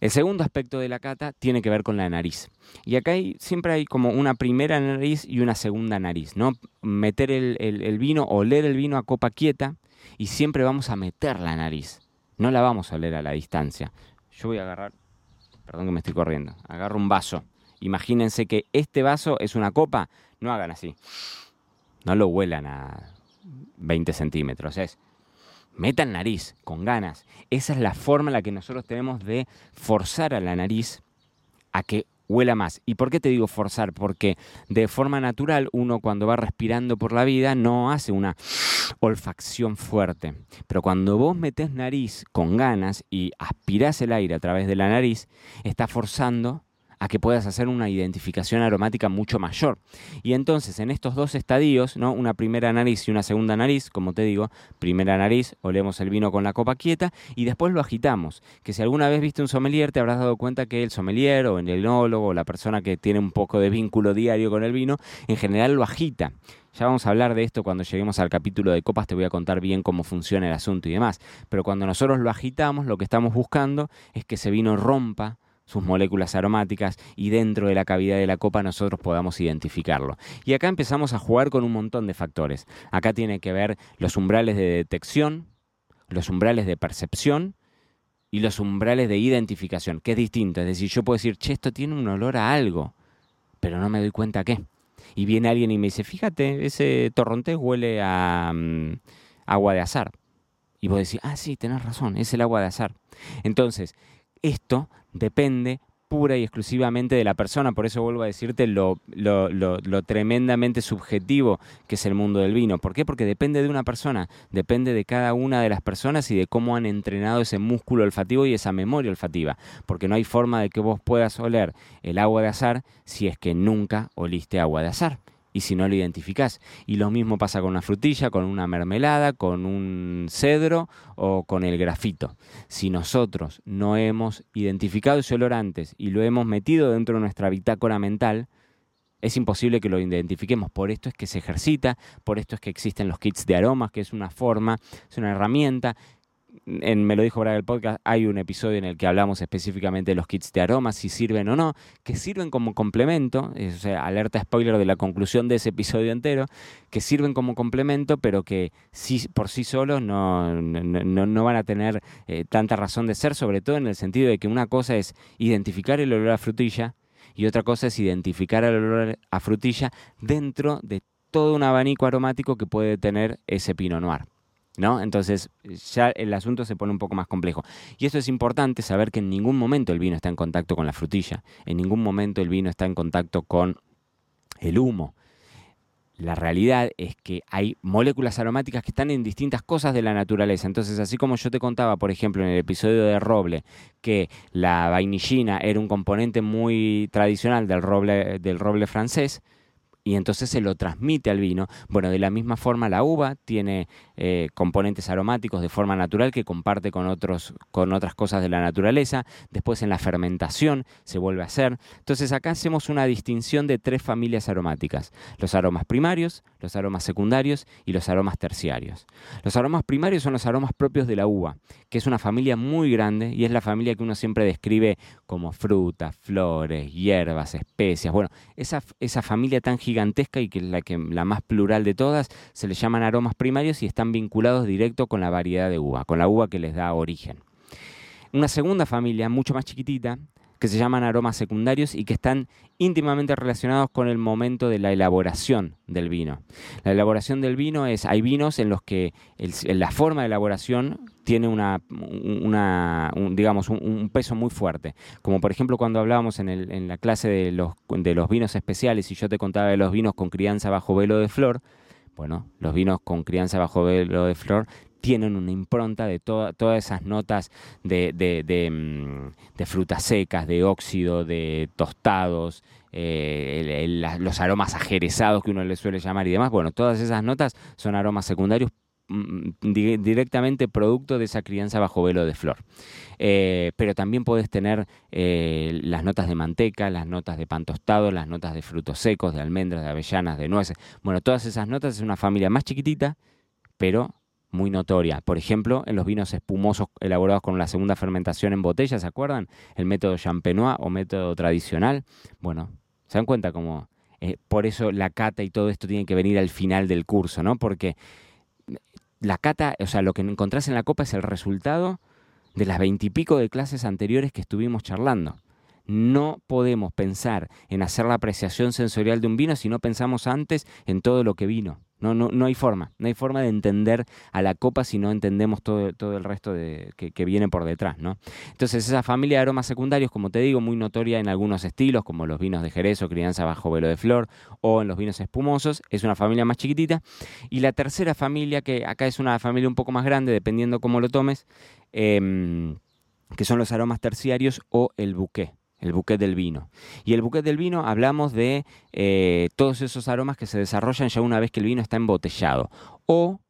El 0.02 0.10
segundo 0.10 0.44
aspecto 0.44 0.80
de 0.80 0.90
la 0.90 1.00
cata 1.00 1.32
tiene 1.32 1.62
que 1.62 1.70
ver 1.70 1.84
con 1.84 1.96
la 1.96 2.10
nariz. 2.10 2.50
Y 2.86 2.96
acá 2.96 3.12
hay, 3.12 3.38
siempre 3.40 3.72
hay 3.72 3.86
como 3.86 4.10
una 4.10 4.34
primera 4.34 4.80
nariz 4.80 5.26
y 5.26 5.40
una 5.40 5.56
segunda 5.56 6.00
nariz, 6.00 6.36
¿no? 6.36 6.54
Meter 6.82 7.32
el, 7.32 7.56
el 7.60 7.98
vino, 8.00 8.24
oler 8.24 8.66
el 8.66 8.76
vino 8.76 8.98
a 8.98 9.04
copa 9.04 9.30
quieta 9.30 9.76
y 10.18 10.28
siempre 10.28 10.64
vamos 10.64 10.90
a 10.90 10.96
meter 10.96 11.40
la 11.40 11.56
nariz. 11.56 12.02
No 12.38 12.50
la 12.52 12.62
vamos 12.62 12.92
a 12.92 12.96
oler 12.96 13.14
a 13.14 13.22
la 13.22 13.32
distancia. 13.32 13.94
Yo 14.32 14.50
voy 14.50 14.58
a 14.58 14.64
agarrar, 14.64 14.92
perdón 15.66 15.86
que 15.86 15.92
me 15.92 16.00
estoy 16.00 16.14
corriendo, 16.14 16.56
agarro 16.68 16.98
un 16.98 17.08
vaso 17.08 17.44
Imagínense 17.84 18.46
que 18.46 18.66
este 18.72 19.04
vaso 19.04 19.38
es 19.42 19.56
una 19.56 19.72
copa, 19.72 20.10
no 20.40 20.54
hagan 20.54 20.72
así. 20.72 20.96
No 22.06 22.16
lo 22.16 22.28
huelan 22.28 22.66
a 22.66 23.12
20 23.76 24.14
centímetros, 24.14 24.78
es 24.78 24.98
metan 25.76 26.14
nariz 26.14 26.56
con 26.64 26.86
ganas. 26.86 27.26
Esa 27.50 27.74
es 27.74 27.80
la 27.80 27.94
forma 27.94 28.30
en 28.30 28.34
la 28.34 28.42
que 28.42 28.54
nosotros 28.54 28.86
tenemos 28.86 29.26
de 29.26 29.48
forzar 29.74 30.34
a 30.34 30.40
la 30.40 30.56
nariz 30.56 31.02
a 31.74 31.84
que 31.84 32.06
huela 32.30 32.56
más. 32.56 32.82
¿Y 32.86 32.96
por 32.96 33.10
qué 33.10 33.20
te 33.20 33.28
digo 33.28 33.48
forzar? 33.48 33.92
Porque 33.92 34.38
de 34.70 34.88
forma 34.88 35.20
natural 35.20 35.68
uno 35.74 36.00
cuando 36.00 36.26
va 36.26 36.38
respirando 36.38 36.96
por 36.96 37.12
la 37.12 37.26
vida 37.26 37.54
no 37.54 37.92
hace 37.92 38.14
una 38.14 38.38
olfacción 39.02 39.76
fuerte. 39.76 40.36
Pero 40.68 40.82
cuando 40.82 41.18
vos 41.18 41.36
metés 41.36 41.72
nariz 41.72 42.24
con 42.32 42.56
ganas 42.56 43.04
y 43.10 43.32
aspirás 43.40 44.02
el 44.02 44.14
aire 44.14 44.36
a 44.36 44.40
través 44.40 44.68
de 44.68 44.78
la 44.78 44.88
nariz, 44.88 45.28
está 45.66 45.90
forzando 45.90 46.64
a 47.04 47.10
que 47.10 47.20
puedas 47.20 47.46
hacer 47.46 47.68
una 47.68 47.90
identificación 47.90 48.62
aromática 48.62 49.10
mucho 49.10 49.38
mayor. 49.38 49.78
Y 50.24 50.34
entonces 50.34 50.80
en 50.80 50.90
estos 50.90 51.16
dos 51.16 51.36
estadios, 51.36 51.98
¿no? 51.98 52.14
una 52.14 52.34
primera 52.34 52.72
nariz 52.72 53.06
y 53.10 53.12
una 53.12 53.24
segunda 53.24 53.58
nariz, 53.58 53.90
como 53.90 54.14
te 54.14 54.22
digo, 54.22 54.50
primera 54.80 55.18
nariz, 55.18 55.58
olemos 55.60 56.00
el 56.00 56.10
vino 56.10 56.32
con 56.32 56.46
la 56.46 56.54
copa 56.54 56.76
quieta 56.76 57.12
y 57.36 57.44
después 57.44 57.74
lo 57.74 57.82
agitamos. 57.82 58.42
Que 58.64 58.72
si 58.72 58.82
alguna 58.82 59.10
vez 59.10 59.20
viste 59.20 59.42
un 59.42 59.50
sommelier 59.50 59.92
te 59.92 60.00
habrás 60.00 60.20
dado 60.20 60.38
cuenta 60.38 60.66
que 60.66 60.82
el 60.82 60.92
sommelier 60.92 61.46
o 61.48 61.60
el 61.60 61.68
enólogo 61.68 62.28
o 62.28 62.34
la 62.34 62.46
persona 62.46 62.82
que 62.82 62.96
tiene 62.96 63.20
un 63.20 63.32
poco 63.32 63.60
de 63.60 63.70
vínculo 63.70 64.14
diario 64.14 64.50
con 64.50 64.64
el 64.64 64.72
vino, 64.72 64.96
en 65.28 65.36
general 65.36 65.74
lo 65.74 65.84
agita. 65.84 66.32
Ya 66.74 66.86
vamos 66.86 67.06
a 67.06 67.10
hablar 67.10 67.36
de 67.36 67.44
esto 67.44 67.64
cuando 67.64 67.84
lleguemos 67.84 68.18
al 68.20 68.30
capítulo 68.30 68.72
de 68.72 68.82
copas, 68.82 69.08
te 69.08 69.14
voy 69.14 69.26
a 69.26 69.30
contar 69.30 69.60
bien 69.60 69.84
cómo 69.84 70.06
funciona 70.06 70.48
el 70.48 70.54
asunto 70.54 70.88
y 70.88 70.94
demás. 70.94 71.20
Pero 71.50 71.66
cuando 71.66 71.86
nosotros 71.86 72.18
lo 72.20 72.30
agitamos, 72.30 72.86
lo 72.86 72.98
que 72.98 73.04
estamos 73.04 73.34
buscando 73.34 73.90
es 74.14 74.24
que 74.24 74.36
ese 74.36 74.50
vino 74.52 74.78
rompa 74.78 75.38
sus 75.66 75.84
moléculas 75.84 76.36
aromáticas 76.36 76.98
y 77.16 77.30
dentro 77.30 77.68
de 77.68 77.76
la 77.76 77.86
cavidad 77.86 78.18
de 78.18 78.28
la 78.28 78.38
copa 78.38 78.64
nosotros 78.64 79.00
podamos 79.00 79.40
identificarlo. 79.40 80.18
Y 80.46 80.54
acá 80.54 80.68
empezamos 80.68 81.14
a 81.14 81.20
jugar 81.20 81.50
con 81.50 81.64
un 81.64 81.72
montón 81.72 82.08
de 82.08 82.14
factores. 82.14 82.68
Acá 82.92 83.14
tiene 83.14 83.40
que 83.40 83.54
ver 83.54 83.78
los 83.98 84.18
umbrales 84.18 84.56
de 84.56 84.64
detección, 84.64 85.48
los 86.10 86.30
umbrales 86.30 86.66
de 86.66 86.78
percepción 86.78 87.56
y 88.30 88.40
los 88.40 88.60
umbrales 88.60 89.10
de 89.10 89.18
identificación, 89.18 90.00
que 90.02 90.12
es 90.12 90.18
distinto. 90.18 90.62
Es 90.62 90.68
decir, 90.68 90.90
yo 90.90 91.04
puedo 91.04 91.16
decir, 91.16 91.38
che, 91.38 91.54
esto 91.54 91.72
tiene 91.72 91.94
un 91.94 92.08
olor 92.08 92.36
a 92.36 92.54
algo, 92.54 92.94
pero 93.60 93.80
no 93.80 93.90
me 93.90 94.00
doy 94.00 94.12
cuenta 94.12 94.44
qué. 94.44 94.64
Y 95.16 95.26
viene 95.26 95.50
alguien 95.50 95.72
y 95.72 95.78
me 95.78 95.88
dice, 95.88 96.04
fíjate, 96.04 96.66
ese 96.66 97.12
torrontés 97.14 97.56
huele 97.58 98.02
a 98.02 98.52
mm, 98.54 99.00
agua 99.46 99.74
de 99.74 99.82
azar. 99.82 100.12
Y 100.82 100.88
vos 100.88 100.98
decís, 100.98 101.20
ah, 101.24 101.38
sí, 101.38 101.56
tenés 101.56 101.84
razón, 101.84 102.18
es 102.18 102.34
el 102.34 102.42
agua 102.42 102.60
de 102.60 102.68
azar. 102.68 102.94
Entonces, 103.44 103.96
esto 104.44 104.90
depende 105.14 105.80
pura 106.14 106.38
y 106.38 106.44
exclusivamente 106.44 107.16
de 107.16 107.24
la 107.24 107.34
persona, 107.34 107.72
por 107.72 107.88
eso 107.88 108.04
vuelvo 108.04 108.22
a 108.22 108.28
decirte 108.28 108.68
lo, 108.68 109.00
tremendamente 110.06 110.84
subjetivo 110.84 111.60
que 111.88 111.96
es 111.96 112.06
el 112.06 112.14
mundo 112.14 112.40
del 112.40 112.54
vino. 112.54 112.78
¿Por 112.78 112.94
qué? 112.94 113.04
Porque 113.04 113.26
depende 113.26 113.64
de 113.64 113.70
una 113.70 113.82
persona, 113.82 114.30
depende 114.52 114.94
de 114.94 115.06
cada 115.06 115.34
una 115.34 115.64
de 115.64 115.70
las 115.70 115.82
personas 115.82 116.30
y 116.30 116.38
de 116.38 116.46
cómo 116.46 116.76
han 116.76 116.86
entrenado 116.86 117.42
ese 117.42 117.58
músculo 117.58 118.04
olfativo 118.04 118.46
y 118.46 118.54
esa 118.54 118.72
memoria 118.72 119.10
olfativa, 119.10 119.58
porque 119.88 120.08
no 120.08 120.14
hay 120.14 120.24
forma 120.24 120.62
de 120.62 120.70
que 120.70 120.82
vos 120.82 121.00
puedas 121.04 121.40
oler 121.40 121.74
el 122.04 122.20
agua 122.20 122.44
de 122.44 122.50
azar 122.50 122.84
si 123.06 123.28
es 123.28 123.40
que 123.40 123.56
nunca 123.56 124.12
oliste 124.14 124.60
agua 124.60 124.84
de 124.84 124.90
azar 124.90 125.18
y 125.54 125.62
si 125.62 125.76
no 125.76 125.88
lo 125.88 125.96
identificás. 125.96 126.60
Y 126.86 126.98
lo 126.98 127.12
mismo 127.12 127.38
pasa 127.38 127.62
con 127.62 127.70
una 127.70 127.82
frutilla, 127.82 128.30
con 128.30 128.44
una 128.44 128.68
mermelada, 128.68 129.34
con 129.34 129.66
un 129.66 130.28
cedro 130.30 130.90
o 131.16 131.44
con 131.44 131.64
el 131.64 131.78
grafito. 131.78 132.36
Si 132.68 132.90
nosotros 132.90 133.62
no 133.64 133.96
hemos 133.96 134.44
identificado 134.54 135.20
ese 135.20 135.36
olor 135.36 135.54
antes 135.54 135.96
y 135.98 136.10
lo 136.10 136.24
hemos 136.24 136.46
metido 136.46 136.92
dentro 136.92 137.16
de 137.16 137.22
nuestra 137.22 137.50
bitácora 137.50 138.00
mental, 138.00 138.48
es 139.22 139.38
imposible 139.38 139.80
que 139.80 139.88
lo 139.88 140.00
identifiquemos. 140.00 140.70
Por 140.70 140.92
esto 140.92 141.08
es 141.08 141.16
que 141.16 141.28
se 141.28 141.38
ejercita, 141.38 141.98
por 142.26 142.40
esto 142.40 142.56
es 142.56 142.62
que 142.62 142.70
existen 142.70 143.08
los 143.08 143.20
kits 143.20 143.46
de 143.46 143.56
aromas, 143.56 143.90
que 143.90 144.02
es 144.02 144.12
una 144.12 144.30
forma, 144.30 144.78
es 145.10 145.18
una 145.18 145.32
herramienta 145.32 145.96
en 146.66 147.06
Me 147.06 147.16
lo 147.16 147.24
dijo 147.24 147.40
Braga 147.40 147.58
el 147.58 147.64
podcast, 147.64 148.00
hay 148.04 148.26
un 148.26 148.38
episodio 148.38 148.78
en 148.78 148.86
el 148.86 148.98
que 148.98 149.08
hablamos 149.08 149.42
específicamente 149.42 150.12
de 150.12 150.16
los 150.16 150.28
kits 150.28 150.52
de 150.52 150.62
aromas, 150.62 150.96
si 150.96 151.10
sirven 151.10 151.50
o 151.50 151.56
no, 151.56 151.74
que 152.04 152.16
sirven 152.16 152.50
como 152.50 152.74
complemento, 152.74 153.54
o 153.56 153.72
sea, 153.72 154.06
alerta 154.06 154.40
spoiler 154.42 154.78
de 154.78 154.86
la 154.86 154.96
conclusión 154.96 155.48
de 155.48 155.56
ese 155.56 155.70
episodio 155.70 156.12
entero, 156.12 156.46
que 156.90 157.02
sirven 157.02 157.34
como 157.34 157.56
complemento, 157.56 158.18
pero 158.18 158.44
que 158.44 158.72
sí, 158.92 159.28
por 159.34 159.50
sí 159.50 159.64
solos 159.64 160.02
no, 160.02 160.62
no, 160.62 161.44
van 161.44 161.56
a 161.56 161.64
tener 161.64 162.02
eh, 162.28 162.46
tanta 162.48 162.76
razón 162.76 163.08
de 163.08 163.16
ser, 163.16 163.36
sobre 163.36 163.62
todo 163.62 163.78
en 163.78 163.88
el 163.88 163.96
sentido 163.96 164.30
de 164.30 164.38
que 164.38 164.48
una 164.48 164.68
cosa 164.68 164.96
es 164.96 165.14
identificar 165.38 166.00
el 166.00 166.14
olor 166.14 166.30
a 166.30 166.38
frutilla 166.38 166.96
y 167.36 167.46
otra 167.46 167.64
cosa 167.64 167.88
es 167.88 168.00
identificar 168.00 168.64
el 168.64 168.76
olor 168.76 169.20
a 169.32 169.40
frutilla 169.40 169.92
dentro 170.22 170.80
de 170.84 171.02
todo 171.32 171.56
un 171.56 171.64
abanico 171.64 172.06
aromático 172.06 172.58
que 172.58 172.68
puede 172.68 172.98
tener 172.98 173.40
ese 173.48 173.74
Pinot 173.74 174.02
Noir. 174.02 174.33
¿No? 174.76 175.02
Entonces 175.02 175.52
ya 175.94 176.10
el 176.10 176.34
asunto 176.34 176.66
se 176.66 176.76
pone 176.76 176.92
un 176.92 176.98
poco 176.98 177.14
más 177.14 177.28
complejo. 177.28 177.64
Y 178.00 178.08
esto 178.08 178.18
es 178.18 178.28
importante 178.28 178.82
saber 178.82 179.12
que 179.12 179.20
en 179.20 179.30
ningún 179.30 179.56
momento 179.56 179.94
el 179.94 180.00
vino 180.00 180.16
está 180.16 180.30
en 180.30 180.36
contacto 180.36 180.76
con 180.76 180.88
la 180.88 180.94
frutilla, 180.94 181.44
en 181.66 181.78
ningún 181.78 182.02
momento 182.02 182.42
el 182.42 182.50
vino 182.50 182.70
está 182.70 182.86
en 182.86 182.96
contacto 182.96 183.44
con 183.44 183.78
el 184.60 184.80
humo. 184.80 185.14
La 186.16 186.36
realidad 186.36 186.92
es 186.98 187.16
que 187.16 187.42
hay 187.50 187.76
moléculas 187.82 188.38
aromáticas 188.38 188.84
que 188.84 188.92
están 188.92 189.10
en 189.10 189.24
distintas 189.24 189.64
cosas 189.64 189.96
de 189.96 190.04
la 190.04 190.14
naturaleza. 190.14 190.68
Entonces, 190.68 191.00
así 191.00 191.18
como 191.18 191.36
yo 191.38 191.50
te 191.50 191.58
contaba, 191.58 191.98
por 191.98 192.12
ejemplo, 192.12 192.44
en 192.44 192.50
el 192.50 192.60
episodio 192.60 193.04
de 193.04 193.20
roble, 193.20 193.64
que 194.00 194.30
la 194.52 194.90
vainillina 194.90 195.58
era 195.58 195.80
un 195.80 195.88
componente 195.88 196.42
muy 196.44 197.10
tradicional 197.12 197.68
del 197.68 197.82
roble, 197.82 198.38
del 198.40 198.60
roble 198.60 198.86
francés, 198.86 199.42
y 200.04 200.16
entonces 200.16 200.50
se 200.50 200.62
lo 200.62 200.76
transmite 200.76 201.32
al 201.32 201.40
vino. 201.40 201.68
Bueno, 201.90 202.10
de 202.10 202.20
la 202.20 202.30
misma 202.30 202.58
forma 202.58 202.90
la 202.90 203.04
uva 203.04 203.36
tiene 203.36 203.88
eh, 204.18 204.50
componentes 204.54 205.10
aromáticos 205.10 205.62
de 205.62 205.70
forma 205.70 205.96
natural 205.96 206.32
que 206.32 206.44
comparte 206.44 206.92
con, 206.92 207.08
otros, 207.08 207.54
con 207.72 207.94
otras 207.94 208.14
cosas 208.14 208.42
de 208.42 208.50
la 208.50 208.62
naturaleza. 208.62 209.26
Después 209.50 209.82
en 209.82 209.90
la 209.90 209.98
fermentación 209.98 210.84
se 211.04 211.20
vuelve 211.20 211.42
a 211.42 211.46
hacer. 211.46 211.78
Entonces 212.00 212.32
acá 212.34 212.52
hacemos 212.52 212.90
una 212.90 213.06
distinción 213.06 213.66
de 213.68 213.80
tres 213.80 214.02
familias 214.02 214.50
aromáticas. 214.50 215.12
Los 215.38 215.56
aromas 215.56 215.86
primarios, 215.86 216.44
los 216.60 216.76
aromas 216.76 217.04
secundarios 217.04 217.66
y 217.86 217.94
los 217.94 218.10
aromas 218.10 218.38
terciarios. 218.38 219.08
Los 219.44 219.56
aromas 219.56 219.84
primarios 219.84 220.24
son 220.24 220.34
los 220.34 220.46
aromas 220.46 220.72
propios 220.76 221.08
de 221.08 221.16
la 221.16 221.28
uva, 221.28 221.58
que 221.90 221.98
es 221.98 222.08
una 222.08 222.20
familia 222.20 222.56
muy 222.56 222.92
grande 222.92 223.34
y 223.34 223.46
es 223.46 223.52
la 223.52 223.62
familia 223.62 223.96
que 223.96 224.04
uno 224.04 224.16
siempre 224.16 224.46
describe 224.46 224.98
como 225.26 225.54
frutas, 225.54 226.16
flores, 226.18 226.92
hierbas, 226.92 227.56
especias. 227.56 228.14
Bueno, 228.14 228.30
esa, 228.56 228.82
esa 229.00 229.22
familia 229.22 229.62
tan 229.62 229.78
gigante 229.78 229.94
gigantesca 229.94 230.42
y 230.42 230.50
que 230.50 230.60
es 230.60 230.66
la, 230.66 230.82
que, 230.82 230.98
la 230.98 231.24
más 231.24 231.42
plural 231.42 231.84
de 231.84 231.94
todas, 231.94 232.30
se 232.54 232.68
le 232.68 232.74
llaman 232.74 233.04
aromas 233.04 233.36
primarios 233.36 233.84
y 233.84 233.86
están 233.86 234.03
vinculados 234.12 234.68
directo 234.68 235.08
con 235.08 235.22
la 235.22 235.30
variedad 235.30 235.70
de 235.70 235.80
uva, 235.80 236.06
con 236.06 236.20
la 236.20 236.28
uva 236.28 236.48
que 236.48 236.60
les 236.60 236.76
da 236.76 236.94
origen. 236.94 237.38
Una 238.32 238.48
segunda 238.48 238.86
familia, 238.86 239.30
mucho 239.30 239.54
más 239.54 239.66
chiquitita, 239.66 240.18
que 240.64 240.70
se 240.70 240.78
llaman 240.78 241.04
aromas 241.04 241.36
secundarios 241.36 241.94
y 241.94 242.06
que 242.06 242.14
están 242.14 242.48
íntimamente 242.78 243.36
relacionados 243.36 243.90
con 243.92 244.08
el 244.08 244.18
momento 244.18 244.70
de 244.70 244.80
la 244.80 244.94
elaboración 244.94 245.76
del 245.88 246.08
vino. 246.08 246.42
La 246.86 246.94
elaboración 246.94 247.42
del 247.42 247.58
vino 247.58 247.86
es, 247.86 248.06
hay 248.06 248.22
vinos 248.22 248.60
en 248.60 248.70
los 248.70 248.82
que 248.82 249.14
la 249.66 249.92
forma 249.92 250.22
de 250.22 250.28
elaboración 250.28 251.02
tiene 251.26 251.50
un, 251.50 251.60
peso 254.14 254.36
muy 254.36 254.50
fuerte. 254.50 254.96
Como 255.22 255.42
por 255.42 255.52
ejemplo 255.52 255.78
cuando 255.78 256.00
hablábamos 256.00 256.40
en, 256.40 256.48
el, 256.48 256.88
la 256.88 256.98
clase 256.98 257.28
de 257.28 257.52
los, 257.52 257.74
de 257.90 258.16
los 258.16 258.30
vinos 258.30 258.56
especiales 258.56 259.12
y 259.12 259.16
yo 259.16 259.28
te 259.28 259.38
contaba 259.38 259.68
de 259.68 259.76
los 259.76 259.92
vinos 259.92 260.14
con 260.14 260.30
crianza 260.30 260.70
bajo 260.70 260.96
velo 260.96 261.18
de 261.18 261.28
flor, 261.28 261.62
bueno, 262.16 262.48
los 262.60 262.74
vinos 262.74 263.00
con 263.04 263.24
crianza 263.24 263.60
bajo 263.60 263.84
velo 263.84 264.26
de 264.26 264.36
flor 264.36 264.68
tienen 265.02 265.36
una 265.36 265.52
impronta 265.52 266.08
de 266.08 266.20
todas 266.20 266.78
esas 266.78 267.02
notas 267.02 267.52
de, 267.84 268.14
de, 268.14 268.70
mm, 268.72 269.58
de, 269.58 269.66
frutas 269.66 270.02
secas, 270.02 270.48
de 270.48 270.64
óxido, 270.64 271.26
de 271.26 271.70
tostados, 271.76 272.64
eh, 272.94 273.86
los 274.20 274.40
aromas 274.40 274.76
ajerezados 274.76 275.44
que 275.44 275.52
uno 275.52 275.66
le 275.66 275.76
suele 275.76 276.00
llamar 276.00 276.28
y 276.28 276.32
demás. 276.32 276.52
Bueno, 276.52 276.72
todas 276.72 277.02
esas 277.02 277.22
notas 277.22 277.54
son 277.76 277.96
aromas 277.96 278.26
secundarios 278.26 278.72
mm, 279.14 279.74
directamente 280.02 280.68
producto 280.68 281.18
de 281.18 281.26
esa 281.26 281.42
crianza 281.42 281.80
bajo 281.80 282.04
velo 282.04 282.26
de 282.26 282.34
flor. 282.34 282.58
Eh, 283.20 283.72
pero 283.76 283.96
también 283.96 284.24
puedes 284.24 284.50
tener 284.50 284.88
eh, 285.12 285.80
las 285.84 286.04
notas 286.04 286.28
de 286.28 286.36
manteca, 286.36 286.90
las 286.90 287.08
notas 287.08 287.38
de 287.38 287.48
pan 287.48 287.66
tostado, 287.66 288.12
las 288.12 288.28
notas 288.28 288.54
de 288.54 288.62
frutos 288.62 289.00
secos, 289.00 289.34
de 289.34 289.42
almendras, 289.42 289.84
de 289.84 289.90
avellanas, 289.90 290.38
de 290.38 290.48
nueces. 290.48 290.76
Bueno, 291.02 291.22
todas 291.22 291.46
esas 291.46 291.68
notas 291.68 291.96
es 291.96 292.02
una 292.02 292.18
familia 292.18 292.50
más 292.50 292.64
chiquitita, 292.64 293.18
pero 293.78 294.16
muy 294.52 294.70
notoria. 294.70 295.22
Por 295.22 295.38
ejemplo, 295.38 295.84
en 295.86 295.96
los 295.96 296.06
vinos 296.06 296.34
espumosos 296.34 296.88
elaborados 297.00 297.42
con 297.42 297.58
la 297.58 297.68
segunda 297.68 297.96
fermentación 297.96 298.54
en 298.54 298.62
botella, 298.62 299.00
¿se 299.00 299.08
acuerdan? 299.08 299.48
El 299.76 299.86
método 299.86 300.18
champenois 300.18 300.76
o 300.80 300.90
método 300.90 301.36
tradicional. 301.36 302.04
Bueno, 302.40 302.70
se 303.08 303.18
dan 303.18 303.26
cuenta 303.26 303.52
cómo 303.52 303.90
eh, 304.22 304.38
por 304.48 304.66
eso 304.66 304.92
la 304.92 305.10
cata 305.10 305.44
y 305.44 305.50
todo 305.50 305.70
esto 305.70 305.88
tiene 305.88 306.06
que 306.06 306.16
venir 306.16 306.38
al 306.40 306.50
final 306.50 306.88
del 306.88 307.06
curso, 307.06 307.44
¿no? 307.44 307.58
Porque 307.58 307.98
la 309.24 309.38
cata, 309.38 309.76
o 309.80 309.88
sea, 309.88 310.02
lo 310.02 310.14
que 310.14 310.22
encontrás 310.22 310.68
en 310.68 310.76
la 310.76 310.84
copa 310.84 311.04
es 311.04 311.14
el 311.14 311.24
resultado 311.24 312.00
de 312.56 312.66
las 312.66 312.78
veintipico 312.78 313.38
de 313.38 313.50
clases 313.50 313.86
anteriores 313.86 314.32
que 314.32 314.42
estuvimos 314.42 314.84
charlando. 314.84 315.38
No 315.86 316.40
podemos 316.46 316.94
pensar 316.94 317.50
en 317.70 317.82
hacer 317.82 318.06
la 318.06 318.16
apreciación 318.16 318.74
sensorial 318.74 319.22
de 319.22 319.28
un 319.28 319.38
vino 319.38 319.56
si 319.56 319.70
no 319.70 319.80
pensamos 319.80 320.28
antes 320.28 320.66
en 320.86 321.02
todo 321.02 321.24
lo 321.24 321.36
que 321.36 321.48
vino. 321.48 321.80
No, 322.04 322.14
no, 322.14 322.28
no 322.34 322.48
hay 322.48 322.54
forma, 322.54 322.92
no 322.98 323.08
hay 323.08 323.14
forma 323.14 323.42
de 323.42 323.48
entender 323.48 324.04
a 324.34 324.42
la 324.42 324.56
copa 324.56 324.84
si 324.84 325.00
no 325.00 325.10
entendemos 325.10 325.64
todo, 325.64 325.94
todo 325.94 326.18
el 326.18 326.26
resto 326.26 326.52
de, 326.52 326.92
que, 326.98 327.24
viene 327.24 327.48
por 327.48 327.64
detrás, 327.64 327.98
¿no? 327.98 328.18
Entonces 328.52 328.86
esa 328.86 329.04
familia 329.04 329.38
de 329.38 329.44
aromas 329.44 329.68
secundarios, 329.68 330.12
como 330.12 330.30
te 330.30 330.40
digo, 330.40 330.60
muy 330.60 330.76
notoria 330.76 331.22
en 331.22 331.30
algunos 331.30 331.64
estilos, 331.64 332.04
como 332.04 332.28
los 332.28 332.42
vinos 332.42 332.62
de 332.62 332.72
Jerez 332.72 333.02
o 333.04 333.08
crianza 333.08 333.46
bajo 333.46 333.72
velo 333.72 333.88
de 333.88 333.96
flor, 333.96 334.28
o 334.60 334.82
en 334.82 334.90
los 334.90 334.98
vinos 334.98 335.18
espumosos, 335.22 335.82
es 335.90 336.04
una 336.04 336.18
familia 336.18 336.44
más 336.44 336.58
chiquitita. 336.58 337.02
Y 337.50 337.62
la 337.62 337.72
tercera 337.72 338.14
familia, 338.14 338.62
que 338.62 338.86
acá 338.86 339.08
es 339.08 339.20
una 339.20 339.40
familia 339.40 339.70
un 339.70 339.76
poco 339.76 339.94
más 339.94 340.04
grande, 340.04 340.34
dependiendo 340.34 340.82
cómo 340.82 341.00
lo 341.00 341.08
tomes, 341.08 341.48
em, 341.94 342.80
que 343.38 343.46
son 343.46 343.60
los 343.60 343.72
aromas 343.72 344.02
terciarios 344.02 344.60
o 344.68 344.90
el 344.98 345.16
buqué 345.16 345.54
el 345.84 345.94
buquet 345.94 346.20
del 346.20 346.36
vino. 346.36 346.70
Y 347.04 347.14
el 347.14 347.22
buquet 347.22 347.44
del 347.44 347.58
vino 347.58 347.86
hablamos 347.86 348.34
de 348.34 348.66
eh, 348.94 349.50
todos 349.56 349.82
esos 349.82 350.08
aromas 350.08 350.38
que 350.38 350.46
se 350.46 350.58
desarrollan 350.58 351.10
ya 351.10 351.22
una 351.22 351.40
vez 351.40 351.52
que 351.52 351.60
el 351.60 351.66
vino 351.66 351.82
está 351.82 351.98
embotellado 351.98 352.70
o, 353.06 353.42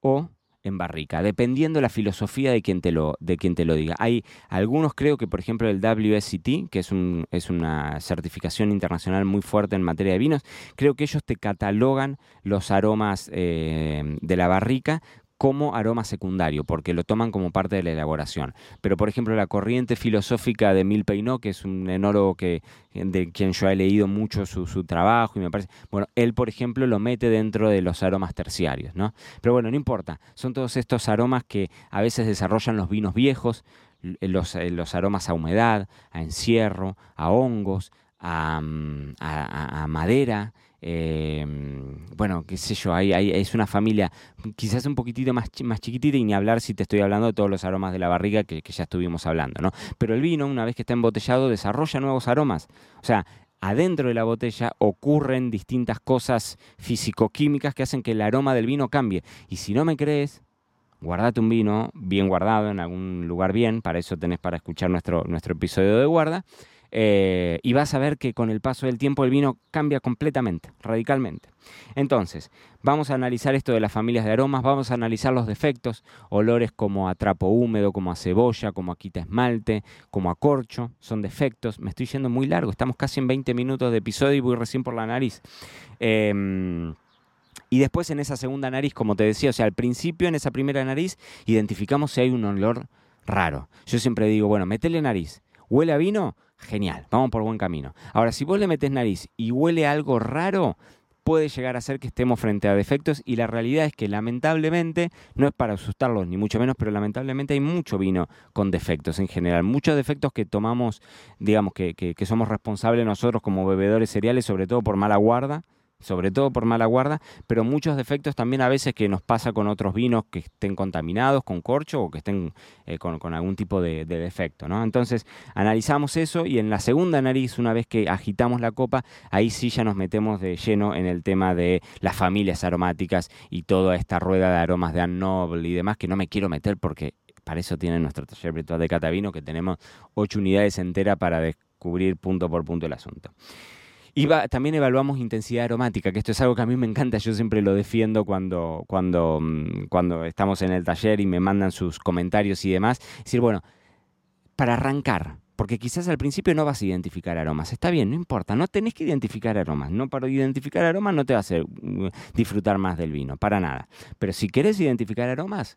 o 0.00 0.30
en 0.62 0.78
barrica, 0.78 1.22
dependiendo 1.22 1.80
la 1.80 1.88
filosofía 1.88 2.50
de 2.50 2.60
quien 2.60 2.80
te 2.80 2.90
lo, 2.90 3.16
de 3.20 3.36
quien 3.36 3.54
te 3.54 3.64
lo 3.64 3.74
diga. 3.74 3.94
Hay 3.98 4.24
algunos, 4.48 4.94
creo 4.94 5.16
que 5.16 5.28
por 5.28 5.40
ejemplo 5.40 5.68
el 5.68 5.80
WSCT, 5.80 6.68
que 6.70 6.80
es, 6.80 6.90
un, 6.90 7.26
es 7.30 7.50
una 7.50 8.00
certificación 8.00 8.72
internacional 8.72 9.24
muy 9.24 9.42
fuerte 9.42 9.76
en 9.76 9.82
materia 9.82 10.12
de 10.12 10.18
vinos, 10.18 10.42
creo 10.74 10.94
que 10.94 11.04
ellos 11.04 11.22
te 11.24 11.36
catalogan 11.36 12.16
los 12.42 12.70
aromas 12.70 13.30
eh, 13.32 14.16
de 14.20 14.36
la 14.36 14.48
barrica 14.48 15.02
como 15.38 15.74
aroma 15.74 16.04
secundario, 16.04 16.64
porque 16.64 16.94
lo 16.94 17.04
toman 17.04 17.30
como 17.30 17.50
parte 17.50 17.76
de 17.76 17.82
la 17.82 17.92
elaboración. 17.92 18.54
Pero, 18.80 18.96
por 18.96 19.08
ejemplo, 19.08 19.34
la 19.34 19.46
corriente 19.46 19.96
filosófica 19.96 20.72
de 20.72 20.84
Mil 20.84 21.04
Peinot, 21.04 21.40
que 21.40 21.50
es 21.50 21.64
un 21.64 21.90
enólogo 21.90 22.34
que, 22.36 22.62
de 22.94 23.30
quien 23.30 23.52
yo 23.52 23.68
he 23.68 23.76
leído 23.76 24.06
mucho 24.06 24.46
su, 24.46 24.84
trabajo 24.84 25.38
y 25.38 25.42
me 25.42 25.50
parece, 25.50 25.68
bueno, 25.90 26.06
él, 26.14 26.32
por 26.32 26.48
ejemplo, 26.48 26.86
lo 26.86 26.98
mete 26.98 27.28
dentro 27.28 27.68
de 27.68 27.82
los 27.82 28.02
aromas 28.02 28.34
terciarios, 28.34 28.94
¿no? 28.94 29.14
Pero 29.40 29.52
bueno, 29.52 29.70
no 29.70 29.76
importa, 29.76 30.20
son 30.34 30.54
todos 30.54 30.76
estos 30.76 31.08
aromas 31.08 31.44
que 31.44 31.70
a 31.90 32.00
veces 32.00 32.26
desarrollan 32.26 32.76
los 32.76 32.88
vinos 32.88 33.14
viejos, 33.14 33.64
los, 34.02 34.54
eh, 34.54 34.70
los 34.70 34.94
aromas 34.94 35.28
a 35.28 35.34
humedad, 35.34 35.88
a 36.10 36.22
encierro, 36.22 36.96
a 37.14 37.30
hongos, 37.30 37.92
a, 38.18 38.60
mm, 38.62 39.14
a 39.20 39.86
madera, 39.88 40.54
Em, 40.88 42.06
bueno, 42.16 42.44
qué 42.46 42.56
sé 42.56 42.76
yo, 42.76 42.94
hay, 42.94 43.32
es 43.32 43.54
una 43.54 43.66
familia 43.66 44.12
quizás 44.54 44.86
un 44.86 44.94
poquitito 44.94 45.34
más, 45.34 45.50
más 45.64 45.80
chiquitita 45.80 46.16
y 46.16 46.22
ni 46.22 46.32
hablar 46.32 46.60
si 46.60 46.74
te 46.74 46.84
estoy 46.84 47.00
hablando 47.00 47.26
de 47.26 47.32
todos 47.32 47.50
los 47.50 47.64
aromas 47.64 47.92
de 47.92 47.98
la 47.98 48.06
barriga 48.06 48.44
que, 48.44 48.62
ya 48.64 48.84
estuvimos 48.84 49.26
hablando, 49.26 49.60
¿no? 49.60 49.72
Pero 49.98 50.14
el 50.14 50.20
vino, 50.20 50.46
una 50.46 50.64
vez 50.64 50.76
que 50.76 50.82
está 50.82 50.92
embotellado, 50.92 51.48
desarrolla 51.48 51.98
nuevos 51.98 52.28
aromas. 52.28 52.68
O 53.02 53.04
sea, 53.04 53.26
adentro 53.60 54.06
de 54.06 54.14
la 54.14 54.22
botella 54.22 54.76
ocurren 54.78 55.50
distintas 55.50 55.98
cosas 55.98 56.56
físico-químicas 56.78 57.74
que 57.74 57.82
hacen 57.82 58.04
que 58.04 58.12
el 58.12 58.20
aroma 58.20 58.54
del 58.54 58.66
vino 58.66 58.88
cambie. 58.88 59.24
Y 59.48 59.56
si 59.56 59.74
no 59.74 59.84
me 59.84 59.96
crees, 59.96 60.44
guardate 61.00 61.40
un 61.40 61.48
vino 61.48 61.90
bien 61.94 62.28
guardado 62.28 62.70
en 62.70 62.78
algún 62.78 63.26
lugar 63.26 63.52
bien, 63.52 63.82
para 63.82 63.98
eso 63.98 64.16
tenés 64.16 64.38
para 64.38 64.58
escuchar 64.58 64.88
nuestro, 64.88 65.24
nuestro 65.24 65.54
episodio 65.54 65.98
de 65.98 66.06
guarda. 66.06 66.44
Eh, 66.90 67.58
y 67.62 67.72
vas 67.72 67.94
a 67.94 67.98
ver 67.98 68.16
que 68.18 68.32
con 68.32 68.50
el 68.50 68.60
paso 68.60 68.86
del 68.86 68.98
tiempo 68.98 69.24
el 69.24 69.30
vino 69.30 69.58
cambia 69.70 70.00
completamente, 70.00 70.70
radicalmente. 70.80 71.48
Entonces, 71.94 72.50
vamos 72.82 73.10
a 73.10 73.14
analizar 73.14 73.54
esto 73.54 73.72
de 73.72 73.80
las 73.80 73.92
familias 73.92 74.24
de 74.24 74.32
aromas, 74.32 74.62
vamos 74.62 74.90
a 74.90 74.94
analizar 74.94 75.32
los 75.32 75.46
defectos, 75.46 76.04
olores 76.30 76.70
como 76.72 77.08
a 77.08 77.14
trapo 77.14 77.48
húmedo, 77.48 77.92
como 77.92 78.10
a 78.12 78.16
cebolla, 78.16 78.72
como 78.72 78.92
a 78.92 78.96
quita 78.96 79.20
esmalte, 79.20 79.82
como 80.10 80.30
a 80.30 80.36
corcho, 80.36 80.92
son 81.00 81.22
defectos. 81.22 81.80
Me 81.80 81.90
estoy 81.90 82.06
yendo 82.06 82.30
muy 82.30 82.46
largo, 82.46 82.70
estamos 82.70 82.96
casi 82.96 83.20
en 83.20 83.26
20 83.26 83.54
minutos 83.54 83.90
de 83.90 83.98
episodio 83.98 84.34
y 84.34 84.40
voy 84.40 84.56
recién 84.56 84.82
por 84.84 84.94
la 84.94 85.06
nariz. 85.06 85.42
Em, 86.00 86.94
Y 87.70 87.80
después 87.80 88.10
en 88.10 88.20
esa 88.20 88.36
segunda 88.36 88.70
nariz, 88.70 88.94
como 88.94 89.16
te 89.16 89.24
decía, 89.24 89.50
o 89.50 89.52
sea, 89.52 89.66
al 89.66 89.72
principio 89.72 90.28
en 90.28 90.36
esa 90.36 90.52
primera 90.52 90.84
nariz 90.84 91.18
identificamos 91.46 92.12
si 92.12 92.20
hay 92.20 92.30
un 92.30 92.44
olor 92.44 92.86
raro. 93.26 93.68
Yo 93.86 93.98
siempre 93.98 94.26
digo, 94.28 94.46
bueno, 94.46 94.66
metele 94.66 95.02
nariz, 95.02 95.42
huele 95.68 95.92
a 95.92 95.96
vino, 95.96 96.36
genial, 96.56 97.06
vamos 97.10 97.30
por 97.30 97.42
buen 97.42 97.58
camino. 97.58 97.94
Ahora, 98.12 98.32
si 98.32 98.44
vos 98.44 98.58
le 98.58 98.66
metes 98.66 98.90
nariz 98.90 99.28
y 99.36 99.50
huele 99.50 99.86
algo 99.86 100.18
raro, 100.18 100.76
puede 101.26 101.48
llegar 101.48 101.76
a 101.76 101.80
ser 101.80 101.98
que 101.98 102.06
estemos 102.06 102.38
frente 102.38 102.68
a 102.68 102.74
defectos 102.74 103.20
y 103.24 103.34
la 103.34 103.48
realidad 103.48 103.84
es 103.84 103.92
que 103.92 104.06
lamentablemente, 104.06 105.10
no 105.34 105.48
es 105.48 105.52
para 105.52 105.74
asustarlos 105.74 106.28
ni 106.28 106.36
mucho 106.36 106.60
menos, 106.60 106.76
pero 106.78 106.92
lamentablemente 106.92 107.54
hay 107.54 107.60
mucho 107.60 107.98
vino 107.98 108.28
con 108.52 108.70
defectos 108.70 109.18
en 109.18 109.26
general, 109.26 109.64
muchos 109.64 109.96
defectos 109.96 110.32
que 110.32 110.44
tomamos, 110.44 111.02
digamos 111.40 111.72
que, 111.74 111.94
que 111.94 112.26
somos 112.26 112.48
responsables 112.48 113.04
nosotros 113.04 113.42
como 113.42 113.66
bebedores 113.66 114.10
cereales, 114.10 114.44
sobre 114.44 114.68
todo 114.68 114.82
por 114.82 114.96
mala 114.96 115.16
guarda, 115.16 115.64
sobre 116.00 116.30
todo 116.30 116.50
por 116.50 116.64
mala 116.64 116.86
guarda, 116.86 117.20
pero 117.46 117.64
muchos 117.64 117.96
defectos 117.96 118.34
también 118.34 118.60
a 118.60 118.68
veces 118.68 118.94
que 118.94 119.08
nos 119.08 119.22
pasa 119.22 119.52
con 119.52 119.66
otros 119.66 119.94
vinos 119.94 120.24
que 120.30 120.40
estén 120.40 120.76
contaminados 120.76 121.42
con 121.44 121.62
corcho 121.62 122.02
o 122.02 122.10
que 122.10 122.18
estén 122.18 122.52
eh, 122.86 122.98
con, 122.98 123.34
algún 123.34 123.56
tipo 123.56 123.80
de, 123.80 124.04
defecto. 124.04 124.68
¿no? 124.68 124.82
Entonces 124.82 125.26
analizamos 125.54 126.16
eso 126.16 126.46
y 126.46 126.58
en 126.58 126.70
la 126.70 126.80
segunda 126.80 127.20
nariz, 127.22 127.58
una 127.58 127.72
vez 127.72 127.86
que 127.86 128.08
agitamos 128.08 128.60
la 128.60 128.72
copa, 128.72 129.04
ahí 129.30 129.50
sí 129.50 129.70
ya 129.70 129.84
nos 129.84 129.96
metemos 129.96 130.40
de 130.40 130.56
lleno 130.56 130.94
en 130.94 131.06
el 131.06 131.22
tema 131.22 131.54
de 131.54 131.82
las 132.00 132.16
familias 132.16 132.64
aromáticas 132.64 133.30
y 133.50 133.62
toda 133.62 133.96
esta 133.96 134.18
rueda 134.18 134.50
de 134.50 134.58
aromas 134.58 134.92
de 134.92 135.06
Noble 135.06 135.68
y 135.68 135.72
demás 135.74 135.96
que 135.96 136.08
no 136.08 136.16
me 136.16 136.26
quiero 136.26 136.48
meter 136.48 136.76
porque 136.76 137.14
para 137.44 137.60
eso 137.60 137.76
tiene 137.76 138.00
nuestro 138.00 138.26
taller 138.26 138.52
virtual 138.52 138.80
de 138.80 138.88
Catavino 138.88 139.30
que 139.30 139.40
tenemos 139.40 139.78
ocho 140.14 140.40
unidades 140.40 140.78
enteras 140.78 141.16
para 141.16 141.40
descubrir 141.40 142.16
punto 142.16 142.50
por 142.50 142.64
punto 142.64 142.86
el 142.86 142.92
asunto. 142.92 143.30
Y 144.18 144.26
también 144.48 144.74
evaluamos 144.74 145.18
intensidad 145.18 145.66
aromática, 145.66 146.10
que 146.10 146.20
esto 146.20 146.32
es 146.32 146.40
algo 146.40 146.54
que 146.54 146.62
a 146.62 146.66
mí 146.66 146.74
me 146.74 146.86
encanta, 146.86 147.18
yo 147.18 147.34
siempre 147.34 147.60
lo 147.60 147.74
defiendo 147.74 148.24
cuando, 148.24 148.82
cuando, 148.86 149.40
mm, 149.42 149.88
cuando 149.90 150.24
estamos 150.24 150.62
en 150.62 150.72
el 150.72 150.84
taller 150.84 151.20
y 151.20 151.26
me 151.26 151.38
mandan 151.38 151.70
sus 151.70 151.98
comentarios 151.98 152.64
y 152.64 152.70
demás. 152.70 152.98
Es 153.18 153.24
decir, 153.24 153.42
bueno, 153.42 153.60
para 154.56 154.72
arrancar, 154.72 155.36
porque 155.54 155.78
quizás 155.78 156.08
al 156.08 156.16
principio 156.16 156.54
no 156.54 156.64
vas 156.64 156.80
a 156.80 156.86
identificar 156.86 157.36
aromas. 157.36 157.74
Está 157.74 157.90
bien, 157.90 158.08
no 158.08 158.16
importa, 158.16 158.56
no 158.56 158.68
tenés 158.68 158.94
que 158.94 159.04
identificar 159.04 159.58
aromas. 159.58 159.90
No 159.90 160.08
para 160.08 160.30
identificar 160.30 160.82
aromas 160.86 161.12
no 161.12 161.26
te 161.26 161.34
va 161.34 161.40
a 161.40 161.40
hacer 161.40 161.66
mm, 161.66 162.08
disfrutar 162.32 162.78
más 162.78 162.96
del 162.96 163.12
vino, 163.12 163.36
para 163.36 163.60
nada. 163.60 163.86
Pero 164.18 164.32
si 164.32 164.48
querés 164.48 164.80
identificar 164.80 165.28
aromas, 165.28 165.76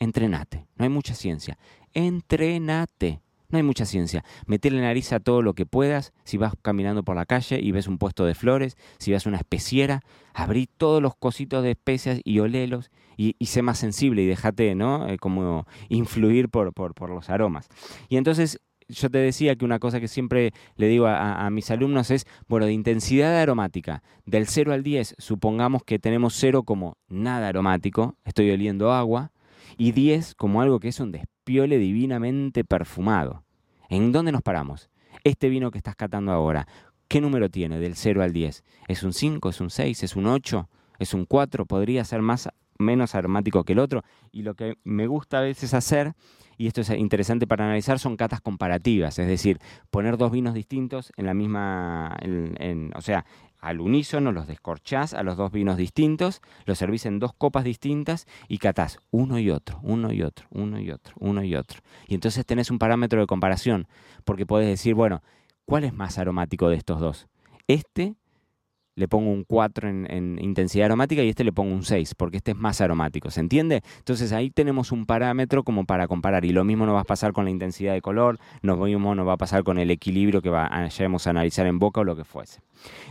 entrenate. 0.00 0.66
No 0.74 0.86
hay 0.86 0.90
mucha 0.90 1.14
ciencia. 1.14 1.56
Entrenate. 1.94 3.20
No 3.48 3.58
hay 3.58 3.62
mucha 3.62 3.84
ciencia. 3.84 4.24
Meterle 4.46 4.80
nariz 4.80 5.12
a 5.12 5.20
todo 5.20 5.42
lo 5.42 5.54
que 5.54 5.66
puedas. 5.66 6.12
Si 6.24 6.36
vas 6.36 6.54
caminando 6.62 7.02
por 7.02 7.16
la 7.16 7.26
calle 7.26 7.60
y 7.62 7.72
ves 7.72 7.86
un 7.86 7.98
puesto 7.98 8.24
de 8.24 8.34
flores, 8.34 8.76
si 8.98 9.12
ves 9.12 9.26
una 9.26 9.38
especiera, 9.38 10.02
abrí 10.34 10.66
todos 10.66 11.02
los 11.02 11.14
cositos 11.16 11.62
de 11.62 11.72
especias 11.72 12.20
y 12.24 12.40
olelos 12.40 12.90
y, 13.16 13.34
sé 13.46 13.62
más 13.62 13.78
sensible 13.78 14.22
y 14.22 14.26
déjate, 14.26 14.74
¿no? 14.74 15.08
Eh, 15.08 15.18
como 15.18 15.66
influir 15.88 16.48
por, 16.48 16.72
los 17.08 17.30
aromas. 17.30 17.68
Y 18.08 18.16
entonces 18.16 18.60
yo 18.88 19.10
te 19.10 19.18
decía 19.18 19.56
que 19.56 19.64
una 19.64 19.78
cosa 19.78 20.00
que 20.00 20.08
siempre 20.08 20.52
le 20.76 20.88
digo 20.88 21.06
a, 21.06 21.48
mis 21.50 21.70
alumnos 21.70 22.10
es, 22.10 22.26
bueno, 22.46 22.66
de 22.66 22.72
intensidad 22.72 23.36
aromática, 23.36 24.02
del 24.26 24.46
0 24.46 24.72
al 24.72 24.82
10, 24.82 25.16
supongamos 25.18 25.82
que 25.82 25.98
tenemos 25.98 26.34
0 26.34 26.62
como 26.62 26.96
nada 27.08 27.48
aromático, 27.48 28.16
estoy 28.24 28.50
oliendo 28.50 28.92
agua, 28.92 29.32
y 29.76 29.92
10 29.92 30.34
como 30.34 30.62
algo 30.62 30.78
que 30.78 30.88
es 30.88 31.00
un 31.00 31.10
despiole 31.46 31.78
divinamente 31.78 32.64
perfumado. 32.64 33.44
¿En 33.88 34.10
dónde 34.10 34.32
nos 34.32 34.42
paramos? 34.42 34.90
Este 35.22 35.48
vino 35.48 35.70
que 35.70 35.78
estás 35.78 35.94
catando 35.94 36.32
ahora, 36.32 36.66
¿qué 37.06 37.20
número 37.20 37.48
tiene 37.48 37.78
del 37.78 37.94
0 37.94 38.24
al 38.24 38.32
10? 38.32 38.64
¿Es 38.88 39.04
un 39.04 39.12
5? 39.12 39.50
¿Es 39.50 39.60
un 39.60 39.70
6? 39.70 40.02
¿Es 40.02 40.16
un 40.16 40.26
8? 40.26 40.68
¿Es 40.98 41.14
un 41.14 41.24
4? 41.24 41.64
¿Podría 41.64 42.04
ser 42.04 42.20
más 42.20 42.48
menos 42.78 43.14
aromático 43.14 43.62
que 43.62 43.74
el 43.74 43.78
otro? 43.78 44.02
Y 44.32 44.42
lo 44.42 44.54
que 44.54 44.74
me 44.82 45.06
gusta 45.06 45.38
a 45.38 45.42
veces 45.42 45.72
hacer, 45.72 46.14
y 46.58 46.66
esto 46.66 46.80
es 46.80 46.90
interesante 46.90 47.46
para 47.46 47.64
analizar, 47.64 48.00
son 48.00 48.16
catas 48.16 48.40
comparativas, 48.40 49.16
es 49.20 49.28
decir, 49.28 49.60
poner 49.90 50.16
dos 50.16 50.32
vinos 50.32 50.52
distintos 50.52 51.12
en 51.16 51.26
la 51.26 51.34
misma, 51.34 52.16
o 52.96 53.02
sea, 53.02 53.24
al 53.66 53.80
unísono, 53.80 54.30
los 54.30 54.46
descorchás 54.46 55.12
a 55.12 55.24
los 55.24 55.36
dos 55.36 55.50
vinos 55.50 55.76
distintos, 55.76 56.40
los 56.66 56.78
servís 56.78 57.04
en 57.04 57.18
dos 57.18 57.32
copas 57.32 57.64
distintas 57.64 58.26
y 58.46 58.58
catás 58.58 59.00
uno 59.10 59.40
y 59.40 59.50
otro, 59.50 59.80
uno 59.82 60.12
y 60.12 60.22
otro, 60.22 60.46
uno 60.50 60.78
y 60.78 60.92
otro, 60.92 61.14
uno 61.18 61.42
y 61.42 61.56
otro. 61.56 61.80
Y 62.06 62.14
entonces 62.14 62.46
tenés 62.46 62.70
un 62.70 62.78
parámetro 62.78 63.20
de 63.20 63.26
comparación, 63.26 63.88
porque 64.24 64.46
podés 64.46 64.68
decir, 64.68 64.94
bueno, 64.94 65.20
¿cuál 65.64 65.82
es 65.82 65.92
más 65.92 66.16
aromático 66.16 66.68
de 66.68 66.76
estos 66.76 67.00
dos? 67.00 67.26
Este 67.66 68.14
le 68.96 69.08
pongo 69.08 69.30
un 69.30 69.44
4 69.44 69.88
en, 69.88 70.38
intensidad 70.40 70.86
aromática 70.86 71.22
y 71.22 71.28
este 71.28 71.44
le 71.44 71.52
pongo 71.52 71.74
un 71.74 71.84
6, 71.84 72.14
porque 72.14 72.38
este 72.38 72.52
es 72.52 72.56
más 72.56 72.80
aromático, 72.80 73.30
¿se 73.30 73.40
entiende? 73.40 73.82
Entonces 73.98 74.32
ahí 74.32 74.50
tenemos 74.50 74.90
un 74.90 75.06
parámetro 75.06 75.62
como 75.62 75.84
para 75.84 76.08
comparar, 76.08 76.44
y 76.44 76.52
lo 76.52 76.64
mismo 76.64 76.86
nos 76.86 76.96
va 76.96 77.02
a 77.02 77.04
pasar 77.04 77.32
con 77.32 77.44
la 77.44 77.50
intensidad 77.50 77.92
de 77.92 78.00
color, 78.00 78.38
lo 78.62 78.76
mismo 78.76 79.14
nos 79.14 79.28
va 79.28 79.34
a 79.34 79.36
pasar 79.36 79.62
con 79.62 79.78
el 79.78 79.90
equilibrio 79.90 80.42
que 80.42 80.48
vayamos 80.48 81.26
a 81.26 81.30
analizar 81.30 81.66
en 81.66 81.78
boca 81.78 82.00
o 82.00 82.04
lo 82.04 82.16
que 82.16 82.24
fuese. 82.24 82.60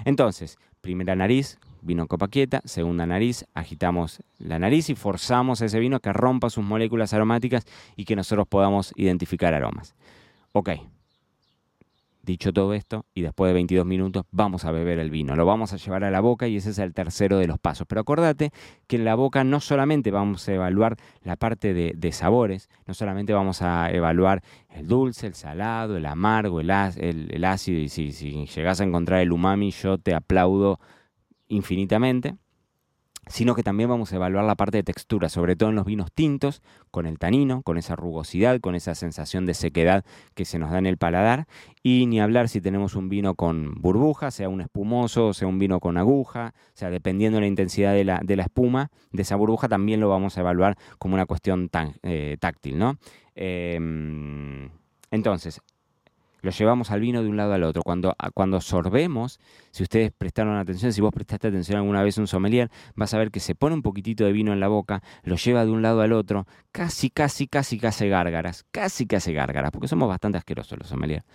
Entonces, 0.06 0.58
primera 0.82 1.16
nariz, 1.16 1.60
vino 1.82 2.08
copa 2.08 2.28
quieta, 2.28 2.62
segunda 2.66 3.06
nariz, 3.06 3.46
agitamos 3.54 4.24
la 4.40 4.58
nariz 4.58 4.90
y 4.90 4.96
forzamos 4.96 5.62
ese 5.62 5.80
vino 5.80 6.00
que 6.00 6.12
rompa 6.12 6.50
sus 6.50 6.66
moléculas 6.66 7.14
aromáticas 7.14 7.66
y 7.96 8.06
que 8.06 8.16
nosotros 8.16 8.48
podamos 8.48 8.92
identificar 8.96 9.54
aromas. 9.54 9.96
Ok, 10.52 10.72
Dicho 12.26 12.52
todo 12.52 12.74
esto, 12.74 13.06
y 13.14 13.22
después 13.22 13.50
de 13.50 13.54
22 13.54 13.86
minutos 13.86 14.26
vamos 14.32 14.66
a 14.66 14.72
beber 14.72 14.98
el 14.98 15.12
vino, 15.12 15.36
lo 15.36 15.46
vamos 15.46 15.74
a 15.74 15.78
llevar 15.78 16.04
a 16.04 16.10
la 16.10 16.22
boca 16.22 16.48
y 16.48 16.56
ese 16.56 16.72
es 16.72 16.80
el 16.80 16.92
tercero 16.92 17.38
de 17.38 17.46
los 17.46 17.60
pasos. 17.60 17.86
Pero 17.88 18.02
acordate 18.02 18.52
que 18.88 18.96
en 18.96 19.06
la 19.06 19.14
boca 19.14 19.44
no 19.44 19.60
solamente 19.60 20.10
vamos 20.10 20.50
a 20.50 20.54
evaluar 20.56 20.98
la 21.22 21.36
parte 21.36 21.76
de, 21.76 22.12
sabores, 22.12 22.68
no 22.88 22.96
solamente 22.96 23.32
vamos 23.32 23.62
a 23.62 23.92
evaluar 23.92 24.42
el 24.70 24.88
dulce, 24.88 25.28
el 25.28 25.36
salado, 25.36 25.98
el 25.98 26.06
amargo, 26.08 26.62
el, 26.62 26.72
el, 26.72 27.46
ácido, 27.46 27.80
y 27.80 27.90
si, 27.90 28.12
si 28.12 28.48
llegas 28.48 28.82
a 28.82 28.86
encontrar 28.86 29.22
el 29.22 29.32
umami, 29.32 29.70
yo 29.70 30.00
te 30.00 30.16
aplaudo 30.16 30.80
infinitamente 31.48 32.38
sino 33.28 33.56
que 33.56 33.64
también 33.64 33.90
vamos 33.90 34.14
a 34.14 34.16
evaluar 34.16 34.46
la 34.46 34.56
parte 34.56 34.78
de 34.78 34.84
textura, 34.84 35.30
sobre 35.30 35.56
todo 35.56 35.70
en 35.70 35.76
los 35.76 35.86
vinos 35.86 36.12
tintos, 36.12 36.62
con 36.92 37.06
el 37.06 37.18
tanino, 37.18 37.62
con 37.64 37.78
esa 37.78 37.96
rugosidad, 37.96 38.60
con 38.60 38.76
esa 38.76 38.96
sensación 38.96 39.46
de 39.46 39.54
sequedad 39.54 40.06
que 40.34 40.46
se 40.46 40.60
nos 40.60 40.72
da 40.72 40.78
en 40.78 40.86
el 40.86 40.98
paladar, 40.98 41.48
y 41.82 42.06
ni 42.06 42.20
hablar 42.20 42.50
si 42.50 42.62
tenemos 42.62 42.96
un 42.96 43.10
vino 43.10 43.36
con 43.36 43.76
burbuja, 43.82 44.32
sea 44.32 44.50
un 44.50 44.62
espumoso, 44.62 45.34
sea 45.34 45.48
un 45.48 45.60
vino 45.60 45.80
con 45.80 45.98
aguja, 45.98 46.54
o 46.56 46.78
sea, 46.78 46.90
dependiendo 46.90 47.38
de 47.38 47.42
la 47.42 47.48
intensidad 47.48 47.94
de 47.94 48.04
la, 48.04 48.22
de 48.24 48.36
la 48.36 48.44
espuma, 48.44 48.92
de 49.12 49.22
esa 49.24 49.36
burbuja, 49.36 49.68
también 49.68 50.00
lo 50.00 50.10
vamos 50.10 50.38
a 50.38 50.42
evaluar 50.42 50.78
como 51.00 51.16
una 51.16 51.26
cuestión 51.26 51.70
tan, 51.70 51.96
eh, 52.04 52.38
táctil, 52.40 52.78
¿no? 52.78 52.98
Em, 53.36 54.70
entonces, 55.12 55.62
lo 56.46 56.52
llevamos 56.52 56.92
al 56.92 57.02
vino 57.02 57.22
de 57.24 57.28
un 57.28 57.36
lado 57.36 57.54
al 57.54 57.64
otro. 57.64 57.82
Cuando, 57.84 58.16
cuando 58.34 58.62
sorbemos, 58.62 59.40
si 59.72 59.84
ustedes 59.84 60.12
prestaron 60.18 60.56
atención, 60.56 60.94
si 60.94 61.02
vos 61.02 61.14
prestaste 61.14 61.48
atención 61.48 61.78
alguna 61.78 62.04
vez 62.04 62.18
a 62.18 62.22
un 62.22 62.28
sommelier, 62.28 62.70
vas 62.96 63.14
a 63.14 63.18
ver 63.18 63.32
que 63.32 63.40
se 63.40 63.56
pone 63.56 63.76
un 63.76 63.82
poquitito 63.82 64.24
de 64.24 64.32
vino 64.32 64.54
en 64.54 64.60
la 64.60 64.68
boca, 64.68 65.02
lo 65.24 65.36
lleva 65.36 65.66
de 65.66 65.72
un 65.72 65.82
lado 65.82 66.02
al 66.02 66.14
otro, 66.14 66.46
casi, 66.72 67.10
casi, 67.10 67.48
casi 67.48 67.80
que 67.80 67.88
hace 67.88 68.08
gárgaras, 68.08 68.66
casi 68.72 69.06
hace 69.14 69.34
gárgaras, 69.34 69.72
porque 69.72 69.88
somos 69.88 70.08
bastante 70.08 70.38
asquerosos 70.38 70.78
los 70.78 70.88
sommeliers. 70.88 71.26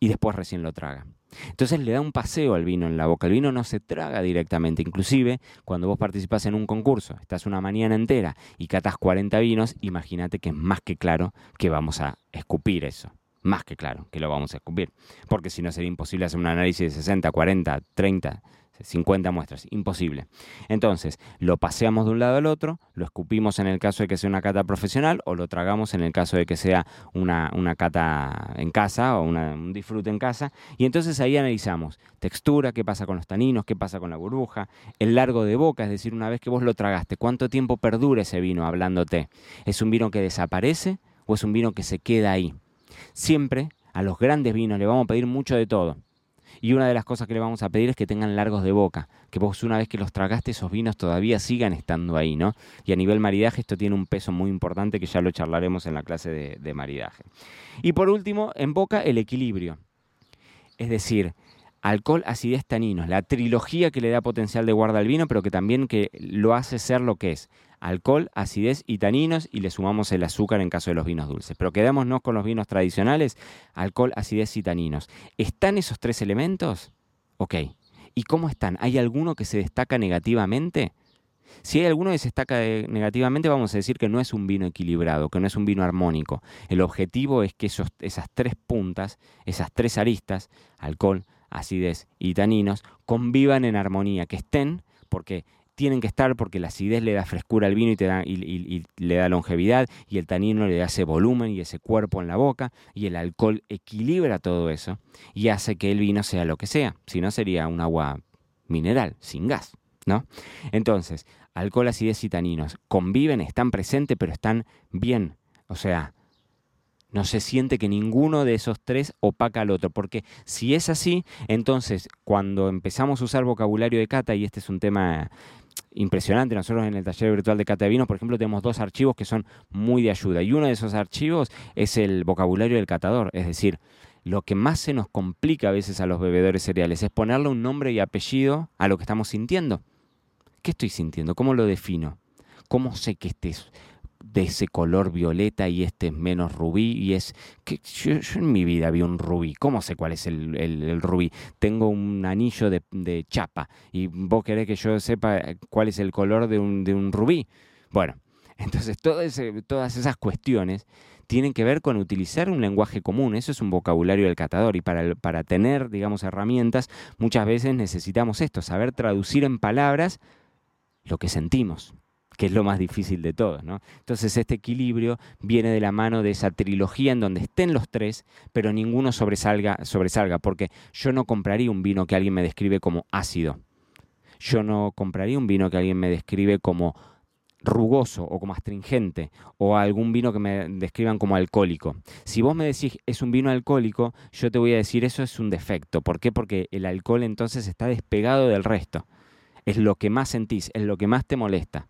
Y 0.00 0.08
después 0.08 0.34
recién 0.34 0.62
lo 0.62 0.72
traga. 0.72 1.06
Entonces 1.48 1.80
le 1.80 1.92
da 1.92 2.00
un 2.00 2.12
paseo 2.12 2.54
al 2.54 2.64
vino 2.64 2.86
en 2.86 2.96
la 2.96 3.06
boca. 3.06 3.26
El 3.26 3.34
vino 3.34 3.52
no 3.52 3.64
se 3.64 3.80
traga 3.80 4.20
directamente. 4.20 4.82
Inclusive, 4.82 5.40
cuando 5.64 5.86
vos 5.86 5.98
participás 5.98 6.44
en 6.46 6.54
un 6.54 6.66
concurso, 6.66 7.16
estás 7.20 7.46
una 7.46 7.60
mañana 7.60 7.94
entera 7.94 8.36
y 8.58 8.66
catas 8.66 8.96
40 8.96 9.38
vinos, 9.38 9.76
imagínate 9.80 10.38
que 10.38 10.50
es 10.50 10.54
más 10.54 10.80
que 10.84 10.96
claro 10.96 11.32
que 11.58 11.70
vamos 11.70 12.00
a 12.00 12.18
escupir 12.32 12.84
eso 12.84 13.12
más 13.42 13.64
que 13.64 13.76
claro 13.76 14.08
que 14.10 14.20
lo 14.20 14.28
vamos 14.28 14.54
a 14.54 14.58
escupir, 14.58 14.90
porque 15.28 15.50
si 15.50 15.62
no 15.62 15.72
sería 15.72 15.88
imposible 15.88 16.26
hacer 16.26 16.38
un 16.38 16.46
análisis 16.46 16.94
de 16.94 17.02
60, 17.02 17.30
40, 17.30 17.80
30, 17.94 18.42
50 18.84 19.30
muestras, 19.30 19.66
imposible. 19.70 20.26
Entonces, 20.68 21.18
lo 21.38 21.56
paseamos 21.56 22.06
de 22.06 22.12
un 22.12 22.18
lado 22.18 22.36
al 22.36 22.46
otro, 22.46 22.78
lo 22.94 23.04
escupimos 23.04 23.58
en 23.58 23.66
el 23.66 23.78
caso 23.78 24.02
de 24.02 24.08
que 24.08 24.16
sea 24.16 24.28
una 24.28 24.42
cata 24.42 24.64
profesional 24.64 25.20
o 25.24 25.34
lo 25.34 25.48
tragamos 25.48 25.94
en 25.94 26.02
el 26.02 26.12
caso 26.12 26.36
de 26.36 26.46
que 26.46 26.56
sea 26.56 26.86
una, 27.12 27.50
una 27.54 27.76
cata 27.76 28.54
en 28.56 28.70
casa 28.70 29.18
o 29.18 29.22
un 29.22 29.72
disfrute 29.72 30.10
en 30.10 30.18
casa. 30.18 30.52
Y 30.78 30.84
entonces 30.84 31.20
ahí 31.20 31.36
analizamos 31.36 31.98
textura, 32.18 32.72
qué 32.72 32.84
pasa 32.84 33.06
con 33.06 33.16
los 33.16 33.26
taninos, 33.26 33.64
qué 33.64 33.76
pasa 33.76 34.00
con 34.00 34.10
la 34.10 34.16
burbuja, 34.16 34.68
el 34.98 35.14
largo 35.14 35.44
de 35.44 35.56
boca, 35.56 35.84
es 35.84 35.90
decir, 35.90 36.14
una 36.14 36.28
vez 36.28 36.40
que 36.40 36.50
vos 36.50 36.62
lo 36.62 36.74
tragaste, 36.74 37.16
cuánto 37.16 37.48
tiempo 37.48 37.76
perdura 37.76 38.22
ese 38.22 38.40
vino 38.40 38.66
hablándote. 38.66 39.28
¿Es 39.64 39.82
un 39.82 39.90
vino 39.90 40.10
que 40.10 40.20
desaparece 40.20 40.98
o 41.26 41.34
es 41.34 41.44
un 41.44 41.52
vino 41.52 41.72
que 41.72 41.82
se 41.82 41.98
queda 41.98 42.32
ahí? 42.32 42.54
Siempre 43.12 43.68
a 43.92 44.02
los 44.02 44.18
grandes 44.18 44.54
vinos 44.54 44.78
le 44.78 44.86
vamos 44.86 45.04
a 45.04 45.06
pedir 45.06 45.26
mucho 45.26 45.56
de 45.56 45.66
todo. 45.66 45.96
Y 46.60 46.74
una 46.74 46.86
de 46.86 46.94
las 46.94 47.04
cosas 47.04 47.26
que 47.26 47.34
le 47.34 47.40
vamos 47.40 47.62
a 47.62 47.70
pedir 47.70 47.90
es 47.90 47.96
que 47.96 48.06
tengan 48.06 48.36
largos 48.36 48.62
de 48.62 48.70
boca, 48.70 49.08
que 49.30 49.40
vos 49.40 49.64
una 49.64 49.78
vez 49.78 49.88
que 49.88 49.98
los 49.98 50.12
tragaste 50.12 50.52
esos 50.52 50.70
vinos 50.70 50.96
todavía 50.96 51.40
sigan 51.40 51.72
estando 51.72 52.16
ahí, 52.16 52.36
¿no? 52.36 52.52
Y 52.84 52.92
a 52.92 52.96
nivel 52.96 53.18
maridaje 53.18 53.62
esto 53.62 53.76
tiene 53.76 53.96
un 53.96 54.06
peso 54.06 54.30
muy 54.30 54.48
importante 54.48 55.00
que 55.00 55.06
ya 55.06 55.20
lo 55.20 55.32
charlaremos 55.32 55.86
en 55.86 55.94
la 55.94 56.04
clase 56.04 56.30
de, 56.30 56.56
de 56.60 56.74
maridaje. 56.74 57.24
Y 57.82 57.94
por 57.94 58.08
último, 58.10 58.52
en 58.54 58.74
boca 58.74 59.02
el 59.02 59.18
equilibrio. 59.18 59.78
Es 60.78 60.88
decir, 60.88 61.34
alcohol, 61.80 62.22
acidez, 62.26 62.64
taninos, 62.64 63.08
la 63.08 63.22
trilogía 63.22 63.90
que 63.90 64.00
le 64.00 64.10
da 64.10 64.20
potencial 64.20 64.64
de 64.64 64.72
guarda 64.72 65.00
al 65.00 65.08
vino, 65.08 65.26
pero 65.26 65.42
que 65.42 65.50
también 65.50 65.88
que 65.88 66.10
lo 66.12 66.54
hace 66.54 66.78
ser 66.78 67.00
lo 67.00 67.16
que 67.16 67.32
es. 67.32 67.50
Alcohol, 67.82 68.30
acidez 68.36 68.84
y 68.86 68.98
taninos 68.98 69.48
y 69.50 69.58
le 69.58 69.68
sumamos 69.68 70.12
el 70.12 70.22
azúcar 70.22 70.60
en 70.60 70.70
caso 70.70 70.92
de 70.92 70.94
los 70.94 71.04
vinos 71.04 71.28
dulces. 71.28 71.56
Pero 71.58 71.72
quedémonos 71.72 72.20
con 72.22 72.36
los 72.36 72.44
vinos 72.44 72.68
tradicionales, 72.68 73.36
alcohol, 73.74 74.12
acidez 74.14 74.56
y 74.56 74.62
taninos. 74.62 75.08
¿Están 75.36 75.78
esos 75.78 75.98
tres 75.98 76.22
elementos? 76.22 76.92
Ok. 77.38 77.56
¿Y 78.14 78.22
cómo 78.22 78.48
están? 78.48 78.78
¿Hay 78.80 78.98
alguno 78.98 79.34
que 79.34 79.44
se 79.44 79.58
destaca 79.58 79.98
negativamente? 79.98 80.92
Si 81.62 81.80
hay 81.80 81.86
alguno 81.86 82.12
que 82.12 82.18
se 82.18 82.28
destaca 82.28 82.60
negativamente, 82.60 83.48
vamos 83.48 83.74
a 83.74 83.78
decir 83.78 83.98
que 83.98 84.08
no 84.08 84.20
es 84.20 84.32
un 84.32 84.46
vino 84.46 84.64
equilibrado, 84.64 85.28
que 85.28 85.40
no 85.40 85.48
es 85.48 85.56
un 85.56 85.64
vino 85.64 85.82
armónico. 85.82 86.40
El 86.68 86.82
objetivo 86.82 87.42
es 87.42 87.52
que 87.52 87.66
esos, 87.66 87.88
esas 87.98 88.26
tres 88.32 88.54
puntas, 88.54 89.18
esas 89.44 89.72
tres 89.72 89.98
aristas, 89.98 90.50
alcohol, 90.78 91.24
acidez 91.50 92.06
y 92.20 92.34
taninos, 92.34 92.84
convivan 93.06 93.64
en 93.64 93.74
armonía, 93.74 94.26
que 94.26 94.36
estén, 94.36 94.82
porque 95.08 95.44
tienen 95.74 96.00
que 96.00 96.06
estar 96.06 96.36
porque 96.36 96.60
la 96.60 96.68
acidez 96.68 97.02
le 97.02 97.12
da 97.12 97.24
frescura 97.24 97.66
al 97.66 97.74
vino 97.74 97.92
y, 97.92 97.96
te 97.96 98.06
da, 98.06 98.22
y, 98.24 98.84
le 98.96 99.14
da 99.14 99.28
longevidad, 99.28 99.88
y 100.06 100.18
el 100.18 100.26
tanino 100.26 100.66
le 100.66 100.76
da 100.76 100.86
ese 100.86 101.04
volumen 101.04 101.50
y 101.50 101.60
ese 101.60 101.78
cuerpo 101.78 102.20
en 102.20 102.28
la 102.28 102.36
boca, 102.36 102.72
y 102.94 103.06
el 103.06 103.16
alcohol 103.16 103.62
equilibra 103.68 104.38
todo 104.38 104.70
eso 104.70 104.98
y 105.34 105.48
hace 105.48 105.76
que 105.76 105.90
el 105.90 105.98
vino 105.98 106.22
sea 106.22 106.44
lo 106.44 106.56
que 106.56 106.66
sea. 106.66 106.96
Si 107.06 107.20
no, 107.20 107.30
sería 107.30 107.68
un 107.68 107.80
agua 107.80 108.20
mineral, 108.66 109.16
sin 109.20 109.48
gas, 109.48 109.76
¿no? 110.06 110.26
Entonces, 110.72 111.26
alcohol, 111.54 111.88
acidez 111.88 112.22
y 112.24 112.28
taninos 112.28 112.78
conviven, 112.88 113.40
están 113.40 113.70
presentes, 113.70 114.16
pero 114.18 114.32
están 114.32 114.64
bien. 114.90 115.36
O 115.68 115.74
sea, 115.74 116.14
no 117.12 117.24
se 117.24 117.40
siente 117.40 117.78
que 117.78 117.88
ninguno 117.88 118.44
de 118.44 118.54
esos 118.54 118.80
tres 118.80 119.14
opaca 119.20 119.60
al 119.60 119.70
otro, 119.70 119.90
porque 119.90 120.24
si 120.44 120.74
es 120.74 120.88
así, 120.88 121.24
entonces 121.46 122.08
cuando 122.24 122.68
empezamos 122.68 123.20
a 123.20 123.24
usar 123.24 123.44
vocabulario 123.44 124.00
de 124.00 124.08
cata, 124.08 124.34
y 124.34 124.44
este 124.44 124.60
es 124.60 124.68
un 124.70 124.80
tema 124.80 125.30
impresionante, 125.94 126.54
nosotros 126.54 126.86
en 126.86 126.94
el 126.94 127.04
taller 127.04 127.32
virtual 127.32 127.58
de 127.58 127.64
cata 127.64 127.84
de 127.84 127.90
vinos, 127.90 128.06
por 128.06 128.16
ejemplo, 128.16 128.38
tenemos 128.38 128.62
dos 128.62 128.80
archivos 128.80 129.14
que 129.14 129.24
son 129.24 129.46
muy 129.70 130.02
de 130.02 130.10
ayuda, 130.10 130.42
y 130.42 130.52
uno 130.52 130.66
de 130.66 130.72
esos 130.72 130.94
archivos 130.94 131.50
es 131.74 131.96
el 131.96 132.24
vocabulario 132.24 132.76
del 132.76 132.86
catador, 132.86 133.30
es 133.32 133.46
decir, 133.46 133.78
lo 134.24 134.42
que 134.42 134.54
más 134.54 134.78
se 134.78 134.94
nos 134.94 135.08
complica 135.08 135.68
a 135.68 135.72
veces 135.72 136.00
a 136.00 136.06
los 136.06 136.20
bebedores 136.20 136.62
cereales 136.62 137.02
es 137.02 137.10
ponerle 137.10 137.48
un 137.48 137.62
nombre 137.62 137.92
y 137.92 137.98
apellido 137.98 138.70
a 138.78 138.86
lo 138.86 138.96
que 138.96 139.02
estamos 139.02 139.28
sintiendo. 139.28 139.82
¿Qué 140.62 140.70
estoy 140.70 140.90
sintiendo? 140.90 141.34
¿Cómo 141.34 141.54
lo 141.54 141.66
defino? 141.66 142.18
¿Cómo 142.68 142.94
sé 142.94 143.16
que 143.16 143.28
este 143.28 143.48
es 143.48 143.72
de 144.32 144.42
ese 144.42 144.66
color 144.68 145.12
violeta 145.12 145.68
y 145.68 145.82
este 145.82 146.08
es 146.08 146.12
menos 146.12 146.52
rubí 146.54 146.92
y 146.92 147.14
es 147.14 147.34
que 147.64 147.80
yo, 147.84 148.12
en 148.12 148.52
mi 148.52 148.64
vida 148.64 148.90
vi 148.90 149.02
un 149.02 149.18
rubí. 149.18 149.54
¿Cómo 149.54 149.82
sé 149.82 149.96
cuál 149.96 150.12
es 150.12 150.26
el, 150.26 151.00
rubí? 151.02 151.30
Tengo 151.58 151.88
un 151.88 152.24
anillo 152.24 152.70
de, 152.70 153.26
chapa 153.28 153.68
y 153.92 154.06
vos 154.06 154.42
querés 154.44 154.66
que 154.66 154.76
yo 154.76 154.98
sepa 155.00 155.40
cuál 155.68 155.88
es 155.88 155.98
el 155.98 156.10
color 156.12 156.48
de 156.48 156.58
un, 156.58 156.84
de 156.84 156.94
un 156.94 157.12
rubí. 157.12 157.46
Bueno, 157.90 158.14
entonces 158.58 158.96
todas 158.98 159.96
esas 159.96 160.16
cuestiones 160.16 160.86
tienen 161.26 161.52
que 161.52 161.64
ver 161.64 161.80
con 161.80 161.96
utilizar 161.96 162.50
un 162.50 162.60
lenguaje 162.60 163.00
común. 163.00 163.34
Eso 163.34 163.52
es 163.52 163.60
un 163.60 163.70
vocabulario 163.70 164.26
del 164.26 164.36
catador 164.36 164.76
y 164.76 164.80
para, 164.80 165.14
para 165.14 165.44
tener, 165.44 165.88
digamos, 165.90 166.22
herramientas, 166.22 166.90
muchas 167.18 167.46
veces 167.46 167.74
necesitamos 167.74 168.40
esto, 168.40 168.62
saber 168.62 168.92
traducir 168.92 169.44
en 169.44 169.58
palabras 169.58 170.20
lo 171.04 171.18
que 171.18 171.28
sentimos, 171.28 171.94
que 172.42 172.46
es 172.46 172.52
lo 172.52 172.64
más 172.64 172.80
difícil 172.80 173.22
de 173.22 173.32
todo. 173.32 173.62
¿no? 173.62 173.78
Entonces 174.00 174.36
este 174.36 174.54
equilibrio 174.54 175.16
viene 175.38 175.68
de 175.68 175.78
la 175.78 175.92
mano 175.92 176.24
de 176.24 176.30
esa 176.30 176.50
trilogía 176.50 177.12
en 177.12 177.20
donde 177.20 177.42
estén 177.42 177.72
los 177.72 177.88
tres, 177.88 178.24
pero 178.52 178.72
ninguno 178.72 179.12
sobresalga, 179.12 179.78
sobresalga, 179.84 180.40
porque 180.40 180.68
yo 180.92 181.12
no 181.12 181.24
compraría 181.24 181.70
un 181.70 181.84
vino 181.84 182.04
que 182.04 182.16
alguien 182.16 182.34
me 182.34 182.42
describe 182.42 182.80
como 182.80 183.06
ácido. 183.12 183.60
Yo 184.40 184.64
no 184.64 184.90
compraría 184.90 185.38
un 185.38 185.46
vino 185.46 185.70
que 185.70 185.76
alguien 185.76 186.00
me 186.00 186.10
describe 186.10 186.58
como 186.58 186.96
rugoso 187.60 188.24
o 188.24 188.40
como 188.40 188.54
astringente 188.54 189.30
o 189.56 189.76
algún 189.76 190.10
vino 190.10 190.32
que 190.32 190.40
me 190.40 190.68
describan 190.68 191.20
como 191.20 191.36
alcohólico. 191.36 191.94
Si 192.24 192.42
vos 192.42 192.56
me 192.56 192.64
decís 192.64 192.98
es 193.06 193.22
un 193.22 193.30
vino 193.30 193.50
alcohólico, 193.50 194.14
yo 194.32 194.50
te 194.50 194.58
voy 194.58 194.72
a 194.72 194.78
decir 194.78 195.04
eso 195.04 195.22
es 195.22 195.38
un 195.38 195.48
defecto. 195.48 196.02
¿Por 196.02 196.18
qué? 196.18 196.32
Porque 196.32 196.66
el 196.72 196.86
alcohol 196.86 197.22
entonces 197.22 197.68
está 197.68 197.86
despegado 197.86 198.48
del 198.48 198.64
resto 198.64 199.06
es 199.64 199.76
lo 199.76 199.96
que 199.96 200.10
más 200.10 200.28
sentís, 200.28 200.70
es 200.74 200.82
lo 200.82 200.96
que 200.96 201.06
más 201.06 201.24
te 201.24 201.36
molesta. 201.36 201.88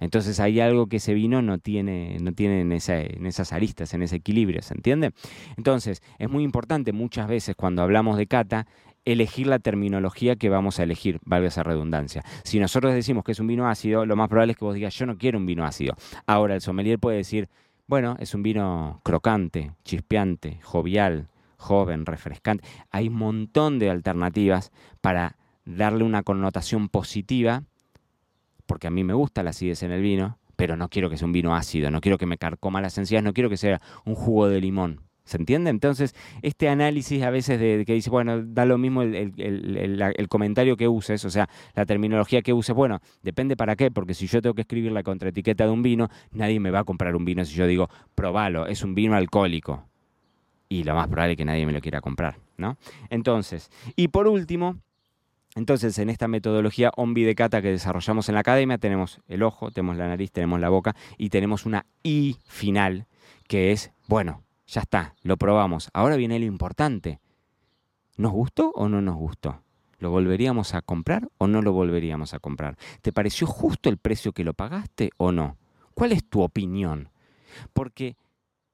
Entonces 0.00 0.40
hay 0.40 0.60
algo 0.60 0.86
que 0.86 0.96
ese 0.96 1.14
vino 1.14 1.42
no 1.42 1.58
tiene, 1.58 2.18
no 2.20 2.32
tiene 2.32 2.60
en, 2.60 2.72
en, 2.72 3.26
esas 3.26 3.52
aristas, 3.52 3.94
en 3.94 4.02
ese 4.02 4.16
equilibrio, 4.16 4.62
¿se 4.62 4.74
entiende? 4.74 5.12
Entonces 5.56 6.02
es 6.18 6.30
muy 6.30 6.44
importante 6.44 6.92
muchas 6.92 7.28
veces 7.28 7.56
cuando 7.56 7.82
hablamos 7.82 8.16
de 8.16 8.26
cata 8.26 8.66
elegir 9.04 9.46
la 9.46 9.60
terminología 9.60 10.36
que 10.36 10.50
vamos 10.50 10.78
a 10.78 10.82
elegir, 10.82 11.20
valga 11.24 11.48
esa 11.48 11.62
redundancia. 11.62 12.22
Si 12.42 12.58
nosotros 12.58 12.92
decimos 12.92 13.24
que 13.24 13.32
es 13.32 13.40
un 13.40 13.46
vino 13.46 13.68
ácido, 13.68 14.04
lo 14.04 14.16
más 14.16 14.28
probable 14.28 14.52
es 14.52 14.58
que 14.58 14.64
vos 14.64 14.74
digas 14.74 14.94
yo 14.94 15.06
no 15.06 15.16
quiero 15.16 15.38
un 15.38 15.46
vino 15.46 15.64
ácido. 15.64 15.94
Ahora 16.26 16.54
el 16.54 16.60
sommelier 16.60 16.98
puede 16.98 17.18
decir, 17.18 17.48
bueno, 17.86 18.16
es 18.18 18.34
un 18.34 18.42
vino 18.42 19.00
crocante, 19.04 19.72
chispeante, 19.84 20.58
jovial, 20.62 21.28
joven, 21.56 22.04
refrescante. 22.04 22.66
Hay 22.90 23.08
un 23.08 23.14
montón 23.14 23.78
de 23.78 23.90
alternativas 23.90 24.72
para 25.00 25.36
darle 25.64 26.04
una 26.04 26.24
connotación 26.24 26.88
positiva, 26.88 27.62
porque 28.66 28.86
a 28.86 28.90
mí 28.90 29.04
me 29.04 29.14
gusta 29.14 29.42
la 29.42 29.50
acidez 29.50 29.82
en 29.82 29.92
el 29.92 30.02
vino, 30.02 30.38
pero 30.56 30.76
no 30.76 30.88
quiero 30.88 31.08
que 31.10 31.16
sea 31.16 31.26
un 31.26 31.32
vino 31.32 31.54
ácido, 31.54 31.90
no 31.90 32.00
quiero 32.00 32.18
que 32.18 32.26
me 32.26 32.38
carcoma 32.38 32.80
las 32.80 32.98
encías, 32.98 33.22
no 33.22 33.32
quiero 33.32 33.50
que 33.50 33.56
sea 33.56 33.80
un 34.04 34.14
jugo 34.14 34.48
de 34.48 34.60
limón. 34.60 35.06
¿Se 35.26 35.38
entiende? 35.38 35.70
Entonces, 35.70 36.14
este 36.42 36.68
análisis 36.68 37.20
a 37.24 37.30
veces 37.30 37.58
de, 37.58 37.84
que 37.84 37.94
dice, 37.94 38.10
bueno, 38.10 38.42
da 38.44 38.64
lo 38.64 38.78
mismo 38.78 39.02
el, 39.02 40.28
comentario 40.28 40.76
que 40.76 40.86
uses, 40.86 41.24
o 41.24 41.30
sea, 41.30 41.48
la 41.74 41.84
terminología 41.84 42.42
que 42.42 42.52
uses, 42.52 42.76
bueno, 42.76 43.00
depende 43.22 43.56
para 43.56 43.74
qué, 43.74 43.90
porque 43.90 44.14
si 44.14 44.28
yo 44.28 44.40
tengo 44.40 44.54
que 44.54 44.60
escribir 44.60 44.92
la 44.92 45.02
contraetiqueta 45.02 45.64
de 45.64 45.70
un 45.70 45.82
vino, 45.82 46.08
nadie 46.30 46.60
me 46.60 46.70
va 46.70 46.80
a 46.80 46.84
comprar 46.84 47.16
un 47.16 47.24
vino 47.24 47.44
si 47.44 47.56
yo 47.56 47.66
digo, 47.66 47.90
probalo, 48.14 48.68
es 48.68 48.84
un 48.84 48.94
vino 48.94 49.16
alcohólico. 49.16 49.88
Y 50.68 50.84
lo 50.84 50.94
más 50.94 51.08
probable 51.08 51.32
es 51.32 51.38
que 51.38 51.44
nadie 51.44 51.66
me 51.66 51.72
lo 51.72 51.80
quiera 51.80 52.00
comprar, 52.00 52.38
¿no? 52.56 52.76
Entonces, 53.10 53.68
y 53.96 54.08
por 54.08 54.28
último, 54.28 54.78
entonces, 55.56 55.98
en 55.98 56.10
esta 56.10 56.28
metodología 56.28 56.92
OMBI 56.94 57.24
de 57.24 57.34
cata 57.34 57.62
que 57.62 57.70
desarrollamos 57.70 58.28
en 58.28 58.34
la 58.34 58.42
academia, 58.42 58.76
tenemos 58.76 59.20
el 59.26 59.42
ojo, 59.42 59.70
tenemos 59.70 59.96
la 59.96 60.06
nariz, 60.06 60.30
tenemos 60.30 60.60
la 60.60 60.68
boca 60.68 60.94
y 61.16 61.30
tenemos 61.30 61.64
una 61.64 61.86
I 62.02 62.36
final, 62.46 63.06
que 63.48 63.72
es, 63.72 63.90
bueno, 64.06 64.44
ya 64.66 64.82
está, 64.82 65.14
lo 65.22 65.38
probamos. 65.38 65.88
Ahora 65.94 66.16
viene 66.16 66.38
lo 66.38 66.44
importante. 66.44 67.20
¿Nos 68.18 68.32
gustó 68.32 68.70
o 68.74 68.90
no 68.90 69.00
nos 69.00 69.16
gustó? 69.16 69.62
¿Lo 69.98 70.10
volveríamos 70.10 70.74
a 70.74 70.82
comprar 70.82 71.30
o 71.38 71.46
no 71.46 71.62
lo 71.62 71.72
volveríamos 71.72 72.34
a 72.34 72.38
comprar? 72.38 72.76
¿Te 73.00 73.10
pareció 73.10 73.46
justo 73.46 73.88
el 73.88 73.96
precio 73.96 74.32
que 74.32 74.44
lo 74.44 74.52
pagaste 74.52 75.08
o 75.16 75.32
no? 75.32 75.56
¿Cuál 75.94 76.12
es 76.12 76.22
tu 76.28 76.42
opinión? 76.42 77.08
Porque 77.72 78.18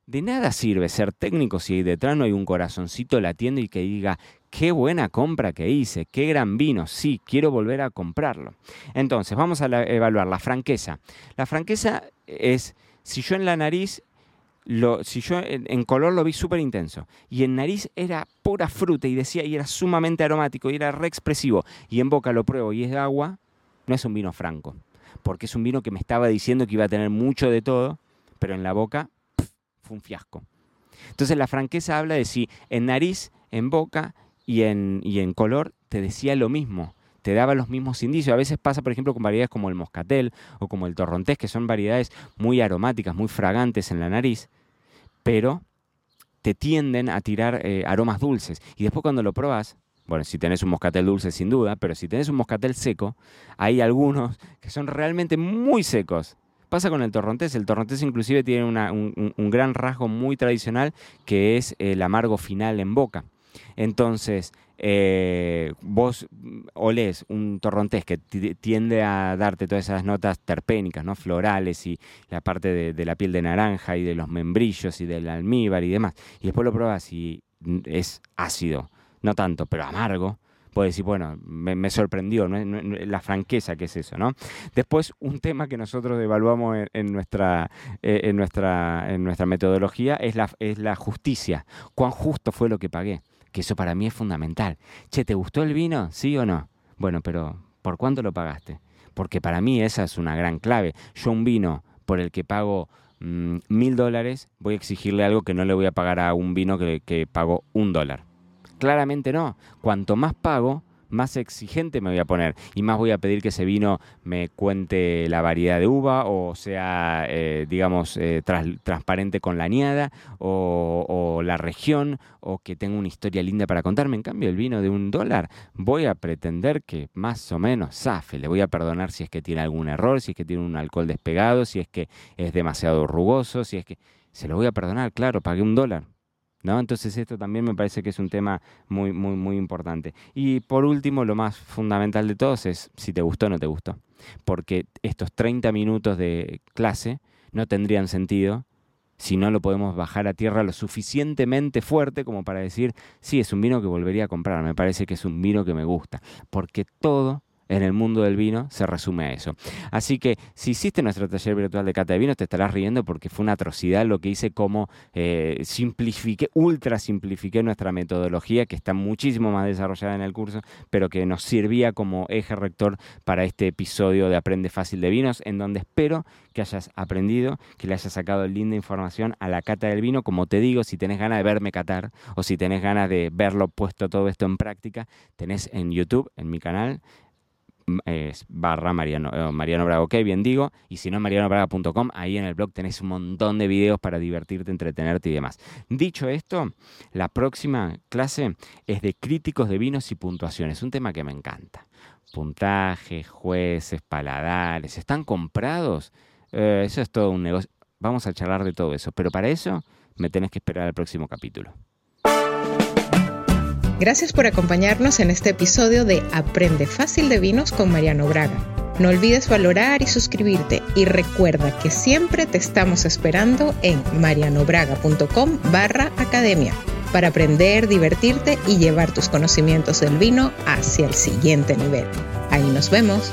de 0.06 0.20
nada 0.20 0.50
sirve 0.50 0.88
ser 0.88 1.12
técnico 1.12 1.60
si 1.60 1.84
detrás 1.84 2.16
no 2.16 2.24
hay 2.24 2.32
un 2.32 2.44
corazoncito 2.44 3.20
latiendo 3.20 3.60
y 3.60 3.68
que 3.68 3.82
diga, 3.82 4.18
qué 4.52 4.70
buena 4.70 5.08
compra 5.08 5.54
que 5.54 5.70
hice, 5.70 6.04
qué 6.04 6.26
gran 6.26 6.58
vino, 6.58 6.86
sí, 6.86 7.22
quiero 7.24 7.50
volver 7.50 7.80
a 7.80 7.88
comprarlo. 7.88 8.52
Entonces, 8.92 9.36
vamos 9.36 9.62
a 9.62 9.66
evaluar 9.84 10.26
la 10.26 10.38
franqueza. 10.38 11.00
La 11.38 11.46
franqueza 11.46 12.02
es, 12.26 12.76
si 13.02 13.22
yo 13.22 13.34
en 13.34 13.46
la 13.46 13.56
nariz, 13.56 14.02
si 15.04 15.20
yo 15.22 15.40
en, 15.42 15.84
color 15.84 16.12
lo 16.12 16.22
vi 16.22 16.34
súper 16.34 16.60
intenso, 16.60 17.08
y 17.30 17.44
en 17.44 17.56
nariz 17.56 17.88
era 17.96 18.28
pura 18.42 18.68
fruta 18.68 19.08
y 19.08 19.14
decía, 19.14 19.42
y 19.42 19.54
era 19.54 19.66
sumamente 19.66 20.22
aromático, 20.22 20.70
y 20.70 20.76
era 20.76 20.92
re 20.92 21.08
expresivo, 21.08 21.64
y 21.88 22.00
en 22.00 22.10
boca 22.10 22.32
lo 22.32 22.44
pruebo 22.44 22.74
y 22.74 22.84
es 22.84 22.90
de 22.90 22.98
agua, 22.98 23.38
no 23.86 23.94
es 23.94 24.04
un 24.04 24.12
vino 24.12 24.34
franco, 24.34 24.76
porque 25.22 25.46
es 25.46 25.56
un 25.56 25.62
vino 25.62 25.80
que 25.80 25.90
me 25.90 25.98
estaba 25.98 26.28
diciendo 26.28 26.66
que 26.66 26.74
iba 26.74 26.84
a 26.84 26.90
tener 26.90 27.08
mucho 27.08 27.48
de 27.48 27.62
todo, 27.62 27.98
pero 28.38 28.54
en 28.54 28.62
la 28.62 28.74
boca 28.74 29.08
fue 29.82 29.96
un 29.96 30.02
fiasco. 30.02 30.42
Entonces 31.08 31.38
la 31.38 31.46
franqueza 31.46 31.98
habla 31.98 32.16
de 32.16 32.26
si 32.26 32.50
en 32.68 32.84
nariz, 32.84 33.32
en 33.50 33.70
boca 33.70 34.14
y 34.46 34.62
en, 34.62 35.00
y 35.02 35.20
en 35.20 35.33
color 35.35 35.72
te 35.88 36.00
decía 36.00 36.37
lo 36.37 36.48
mismo, 36.48 36.94
te 37.22 37.35
daba 37.35 37.55
los 37.55 37.68
mismos 37.68 38.02
indicios. 38.02 38.35
A 38.35 38.37
veces 38.37 38.59
pasa, 38.59 38.83
por 38.83 38.92
ejemplo, 38.92 39.14
con 39.14 39.22
variedades 39.22 39.48
como 39.48 39.68
el 39.68 39.74
moscatel 39.74 40.33
o 40.59 40.68
como 40.68 40.87
el 40.87 40.94
torrontés, 40.94 41.38
que 41.38 41.48
son 41.48 41.66
variedades 41.66 42.11
muy 42.37 42.61
aromáticas, 42.61 43.14
muy 43.14 43.28
fragantes 43.28 43.90
en 43.90 44.00
la 44.00 44.09
nariz, 44.09 44.48
pero 45.22 45.62
te 46.42 46.55
tienden 46.55 47.09
a 47.09 47.20
tirar 47.20 47.64
eh, 47.64 47.85
aromas 47.87 48.20
dulces. 48.20 48.61
Y 48.76 48.83
después 48.83 49.02
cuando 49.02 49.22
lo 49.22 49.33
probas, 49.33 49.76
bueno, 50.07 50.24
si 50.24 50.38
tenés 50.38 50.62
un 50.62 50.70
moscatel 50.70 51.07
dulce 51.07 51.31
sin 51.31 51.48
duda, 51.48 51.76
pero 51.76 51.94
si 51.94 52.09
tenés 52.09 52.28
un 52.28 52.37
moscatel 52.37 52.74
seco, 52.74 53.16
hay 53.57 53.81
algunos 53.81 54.38
que 54.61 54.68
son 54.68 54.88
realmente 54.88 55.37
muy 55.37 55.85
secos. 55.85 56.37
Pasa 56.68 56.90
con 56.90 57.02
el 57.02 57.12
torrontés. 57.12 57.55
El 57.55 57.66
torrontés 57.66 58.02
inclusive 58.02 58.42
tiene 58.42 58.64
un, 58.64 59.35
un, 59.37 59.50
gran 59.50 59.74
rasgo 59.74 60.09
muy 60.09 60.37
tradicional 60.37 60.94
que 61.26 61.59
es 61.59 61.76
el 61.78 62.00
amargo 62.02 62.38
final 62.38 62.81
en 62.81 62.94
boca. 62.94 63.24
Entonces, 63.76 64.52
eh, 64.84 65.72
vos 65.80 66.26
olés 66.74 67.24
un 67.28 67.60
torrontés 67.60 68.04
que 68.04 68.18
tiende 68.18 69.02
a 69.02 69.36
darte 69.36 69.68
todas 69.68 69.84
esas 69.84 70.04
notas 70.04 70.40
terpénicas, 70.40 71.04
¿no? 71.04 71.14
florales 71.14 71.86
y 71.86 71.98
la 72.30 72.40
parte 72.40 72.92
de, 72.92 73.04
la 73.04 73.14
piel 73.14 73.30
de 73.30 73.42
naranja 73.42 73.96
y 73.96 74.02
de 74.02 74.16
los 74.16 74.28
membrillos 74.28 75.00
y 75.00 75.06
del 75.06 75.28
almíbar 75.28 75.84
y 75.84 75.90
demás, 75.90 76.14
y 76.40 76.46
después 76.46 76.64
lo 76.64 76.72
probas 76.72 77.12
y 77.12 77.42
es 77.84 78.20
ácido, 78.36 78.90
no 79.20 79.34
tanto, 79.34 79.66
pero 79.66 79.84
amargo, 79.84 80.38
puede 80.72 80.88
decir, 80.88 81.04
bueno, 81.04 81.38
me, 81.44 81.90
sorprendió 81.90 82.48
la 82.48 83.20
franqueza 83.20 83.76
que 83.76 83.84
es 83.84 83.96
eso, 83.96 84.18
¿no? 84.18 84.32
Después, 84.74 85.12
un 85.20 85.38
tema 85.38 85.68
que 85.68 85.76
nosotros 85.76 86.20
evaluamos 86.20 86.88
en, 86.92 87.12
nuestra, 87.12 87.70
eh, 88.02 88.22
en, 88.24 88.36
nuestra, 88.36 89.12
en 89.12 89.22
nuestra 89.22 89.46
metodología 89.46 90.16
es 90.16 90.34
la, 90.34 90.50
es 90.58 90.78
la 90.78 90.96
justicia. 90.96 91.66
¿Cuán 91.94 92.10
justo 92.10 92.50
fue 92.52 92.68
lo 92.68 92.78
que 92.78 92.88
pagué? 92.88 93.22
Que 93.52 93.60
eso 93.60 93.76
para 93.76 93.94
mí 93.94 94.06
es 94.06 94.14
fundamental. 94.14 94.78
Che, 95.10 95.24
¿te 95.24 95.34
gustó 95.34 95.62
el 95.62 95.74
vino? 95.74 96.10
¿Sí 96.10 96.36
o 96.36 96.46
no? 96.46 96.68
Bueno, 96.96 97.20
pero 97.20 97.58
¿por 97.82 97.96
cuánto 97.96 98.22
lo 98.22 98.32
pagaste? 98.32 98.80
Porque 99.14 99.40
para 99.40 99.60
mí 99.60 99.82
esa 99.82 100.04
es 100.04 100.18
una 100.18 100.34
gran 100.34 100.58
clave. 100.58 100.94
Yo 101.14 101.30
un 101.30 101.44
vino 101.44 101.84
por 102.06 102.18
el 102.18 102.30
que 102.30 102.44
pago 102.44 102.88
mm, 103.20 103.58
mil 103.68 103.96
dólares, 103.96 104.48
voy 104.58 104.74
a 104.74 104.76
exigirle 104.76 105.24
algo 105.24 105.42
que 105.42 105.54
no 105.54 105.64
le 105.64 105.74
voy 105.74 105.86
a 105.86 105.92
pagar 105.92 106.18
a 106.18 106.34
un 106.34 106.54
vino 106.54 106.78
que, 106.78 107.02
que 107.04 107.26
pago 107.26 107.64
un 107.72 107.92
dólar. 107.92 108.24
Claramente 108.78 109.32
no. 109.32 109.56
Cuanto 109.80 110.16
más 110.16 110.34
pago, 110.34 110.82
más 111.12 111.37
exigente 111.37 112.01
me 112.01 112.11
voy 112.11 112.18
a 112.18 112.25
poner 112.25 112.55
y 112.75 112.83
más 112.83 112.98
voy 112.98 113.11
a 113.11 113.18
pedir 113.18 113.42
que 113.42 113.48
ese 113.48 113.64
vino 113.64 114.01
me 114.25 114.48
cuente 114.48 115.27
la 115.29 115.42
variedad 115.42 115.79
de 115.79 115.87
uva 115.87 116.25
o 116.27 116.55
sea, 116.55 117.27
eh, 117.29 117.66
digamos, 117.68 118.16
eh, 118.16 118.42
transparente 118.44 119.40
con 119.40 119.59
la 119.59 119.64
añada 119.64 120.11
o, 120.38 121.40
la 121.44 121.57
región 121.57 122.18
o 122.40 122.59
que 122.59 122.77
tenga 122.77 122.98
una 122.98 123.09
historia 123.09 123.42
linda 123.42 123.66
para 123.66 123.83
contarme. 123.83 124.16
En 124.16 124.22
cambio, 124.22 124.48
el 124.48 124.57
vino 124.57 124.81
de 124.81 124.88
un 124.88 125.11
dólar 125.11 125.48
voy 125.75 126.07
a 126.07 126.14
pretender 126.14 126.83
que 126.83 127.09
más 127.14 127.51
o 127.53 127.59
menos 127.59 127.96
zafe. 127.96 128.38
Le 128.38 128.48
voy 128.48 128.61
a 128.61 128.68
perdonar 128.68 129.11
si 129.11 129.25
es 129.25 129.31
que 129.31 129.42
tiene 129.42 129.61
algún 129.61 129.88
error, 129.88 130.20
si 130.20 130.33
es 130.33 130.37
que 130.37 130.44
tiene 130.44 130.64
un 130.64 130.77
alcohol 130.77 131.07
despegado, 131.07 131.64
si 131.64 131.81
es 131.81 131.88
que 131.88 132.09
es 132.37 132.53
demasiado 132.53 133.07
rugoso, 133.07 133.64
si 133.64 133.77
es 133.77 133.85
que... 133.85 133.98
Se 134.33 134.48
lo 134.48 134.57
voy 134.57 134.64
a 134.64 134.72
perdonar, 134.72 135.12
claro, 135.12 135.42
pagué 135.42 135.61
un 135.61 135.75
dólar. 135.75 136.05
¿No? 136.62 136.79
Entonces 136.79 137.16
esto 137.16 137.37
también 137.37 137.64
me 137.64 137.75
parece 137.75 138.03
que 138.03 138.11
es 138.11 138.18
un 138.20 138.29
tema 138.29 138.62
muy, 138.88 139.12
muy, 139.12 139.35
muy 139.35 139.57
importante. 139.57 140.14
Y 140.33 140.61
por 140.61 140.85
último, 140.85 141.25
lo 141.25 141.35
más 141.35 141.57
fundamental 141.57 142.29
de 142.29 142.37
todos 142.37 142.66
es 142.66 142.90
si 142.96 143.12
te 143.12 143.20
gustó 143.20 143.46
o 143.46 143.48
no 143.48 143.59
te 143.59 143.66
gustó. 143.66 143.98
Porque 144.44 144.87
estos 145.03 145.33
30 145.33 145.72
minutos 145.72 146.16
de 146.18 146.61
clase 146.75 147.18
no 147.51 147.66
tendrían 147.66 148.07
sentido 148.07 148.64
si 149.22 149.37
no 149.37 149.53
lo 149.53 149.61
podemos 149.61 149.94
bajar 149.94 150.27
a 150.27 150.35
tierra 150.35 150.64
lo 150.64 150.72
suficientemente 150.72 151.81
fuerte 151.81 152.25
como 152.25 152.42
para 152.42 152.59
decir, 152.59 152.92
sí, 153.20 153.38
es 153.38 153.53
un 153.53 153.61
vino 153.61 153.81
que 153.81 153.87
volvería 153.87 154.25
a 154.25 154.29
comprar, 154.29 154.64
me 154.64 154.75
parece 154.75 155.07
que 155.07 155.14
es 155.14 155.25
un 155.25 155.40
vino 155.40 155.64
que 155.64 155.75
me 155.75 155.85
gusta. 155.85 156.20
Porque 156.51 156.85
todo 157.01 157.44
en 157.72 157.82
el 157.82 157.92
mundo 157.92 158.22
del 158.22 158.37
vino 158.37 158.68
se 158.70 158.87
resume 158.87 159.24
a 159.24 159.32
eso. 159.32 159.54
Así 159.90 160.18
que 160.18 160.37
si 160.54 160.72
hiciste 160.72 161.02
nuestro 161.02 161.28
taller 161.28 161.54
virtual 161.54 161.87
de 161.87 161.92
cata 161.92 162.12
de 162.12 162.18
vinos, 162.18 162.37
te 162.37 162.44
estarás 162.44 162.72
riendo 162.72 163.04
porque 163.04 163.28
fue 163.28 163.42
una 163.42 163.52
atrocidad 163.52 164.04
lo 164.04 164.18
que 164.18 164.28
hice, 164.28 164.50
como 164.50 164.88
eh, 165.14 165.58
simplifiqué, 165.64 166.50
ultra 166.54 166.98
simplifiqué 166.98 167.62
nuestra 167.62 167.90
metodología, 167.92 168.66
que 168.66 168.76
está 168.76 168.92
muchísimo 168.92 169.50
más 169.52 169.66
desarrollada 169.66 170.14
en 170.14 170.20
el 170.20 170.32
curso, 170.32 170.61
pero 170.90 171.08
que 171.08 171.24
nos 171.24 171.42
servía 171.42 171.92
como 171.92 172.26
eje 172.28 172.54
rector 172.54 172.98
para 173.24 173.44
este 173.44 173.68
episodio 173.68 174.28
de 174.28 174.37
Aprende 174.37 174.68
Fácil 174.68 175.00
de 175.00 175.11
Vinos, 175.11 175.42
en 175.46 175.58
donde 175.58 175.80
espero 175.80 176.24
que 176.52 176.61
hayas 176.61 176.90
aprendido, 176.94 177.58
que 177.78 177.87
le 177.87 177.94
hayas 177.94 178.12
sacado 178.12 178.46
linda 178.46 178.76
información 178.76 179.35
a 179.40 179.48
la 179.48 179.62
cata 179.62 179.88
del 179.88 180.02
vino. 180.02 180.22
Como 180.22 180.46
te 180.46 180.61
digo, 180.61 180.85
si 180.85 180.98
tenés 180.98 181.18
ganas 181.18 181.38
de 181.38 181.44
verme 181.44 181.72
catar 181.72 182.11
o 182.37 182.42
si 182.42 182.58
tenés 182.58 182.82
ganas 182.82 183.08
de 183.08 183.30
verlo 183.32 183.68
puesto 183.68 184.11
todo 184.11 184.28
esto 184.28 184.44
en 184.44 184.58
práctica, 184.58 185.08
tenés 185.37 185.70
en 185.72 185.90
YouTube, 185.90 186.30
en 186.37 186.50
mi 186.50 186.58
canal, 186.58 187.00
es 188.04 188.44
barra 188.48 188.92
Mariano, 188.92 189.30
eh, 189.32 189.52
Mariano 189.52 189.84
Braga, 189.84 190.02
ok, 190.02 190.14
bien 190.24 190.42
digo, 190.42 190.72
y 190.88 190.98
si 190.98 191.10
no, 191.10 191.20
marianobraga.com, 191.20 192.10
ahí 192.14 192.38
en 192.38 192.44
el 192.44 192.54
blog 192.54 192.72
tenés 192.72 193.00
un 193.00 193.08
montón 193.08 193.58
de 193.58 193.68
videos 193.68 193.98
para 193.98 194.18
divertirte, 194.18 194.70
entretenerte 194.70 195.30
y 195.30 195.32
demás. 195.32 195.58
Dicho 195.88 196.28
esto, 196.28 196.72
la 197.12 197.28
próxima 197.28 197.96
clase 198.08 198.56
es 198.86 199.02
de 199.02 199.14
críticos 199.14 199.68
de 199.68 199.78
vinos 199.78 200.10
y 200.10 200.14
puntuaciones, 200.14 200.82
un 200.82 200.90
tema 200.90 201.12
que 201.12 201.24
me 201.24 201.32
encanta. 201.32 201.86
Puntajes, 202.32 203.28
jueces, 203.28 204.00
paladares, 204.02 204.96
¿están 204.96 205.24
comprados? 205.24 206.12
Eh, 206.50 206.84
eso 206.86 207.00
es 207.00 207.10
todo 207.10 207.30
un 207.30 207.42
negocio. 207.42 207.70
Vamos 207.98 208.26
a 208.26 208.32
charlar 208.32 208.64
de 208.64 208.72
todo 208.72 208.94
eso, 208.94 209.12
pero 209.12 209.30
para 209.30 209.48
eso 209.48 209.84
me 210.16 210.30
tenés 210.30 210.50
que 210.50 210.58
esperar 210.58 210.86
al 210.86 210.94
próximo 210.94 211.28
capítulo. 211.28 211.72
Gracias 214.02 214.32
por 214.32 214.48
acompañarnos 214.48 215.20
en 215.20 215.30
este 215.30 215.50
episodio 215.50 216.04
de 216.04 216.24
Aprende 216.32 216.88
Fácil 216.88 217.28
de 217.28 217.38
Vinos 217.38 217.70
con 217.70 217.92
Mariano 217.92 218.26
Braga. 218.26 218.58
No 218.98 219.10
olvides 219.10 219.48
valorar 219.48 220.02
y 220.02 220.08
suscribirte 220.08 220.82
y 220.96 221.04
recuerda 221.04 221.78
que 221.78 221.88
siempre 221.92 222.46
te 222.46 222.58
estamos 222.58 223.04
esperando 223.04 223.76
en 223.82 224.02
marianobraga.com 224.20 225.56
barra 225.70 226.10
academia 226.16 226.74
para 227.12 227.28
aprender, 227.28 227.86
divertirte 227.86 228.58
y 228.66 228.78
llevar 228.78 229.14
tus 229.14 229.28
conocimientos 229.28 230.00
del 230.00 230.18
vino 230.18 230.50
hacia 230.66 231.06
el 231.06 231.14
siguiente 231.14 231.76
nivel. 231.76 232.06
Ahí 232.50 232.64
nos 232.64 232.90
vemos. 232.90 233.30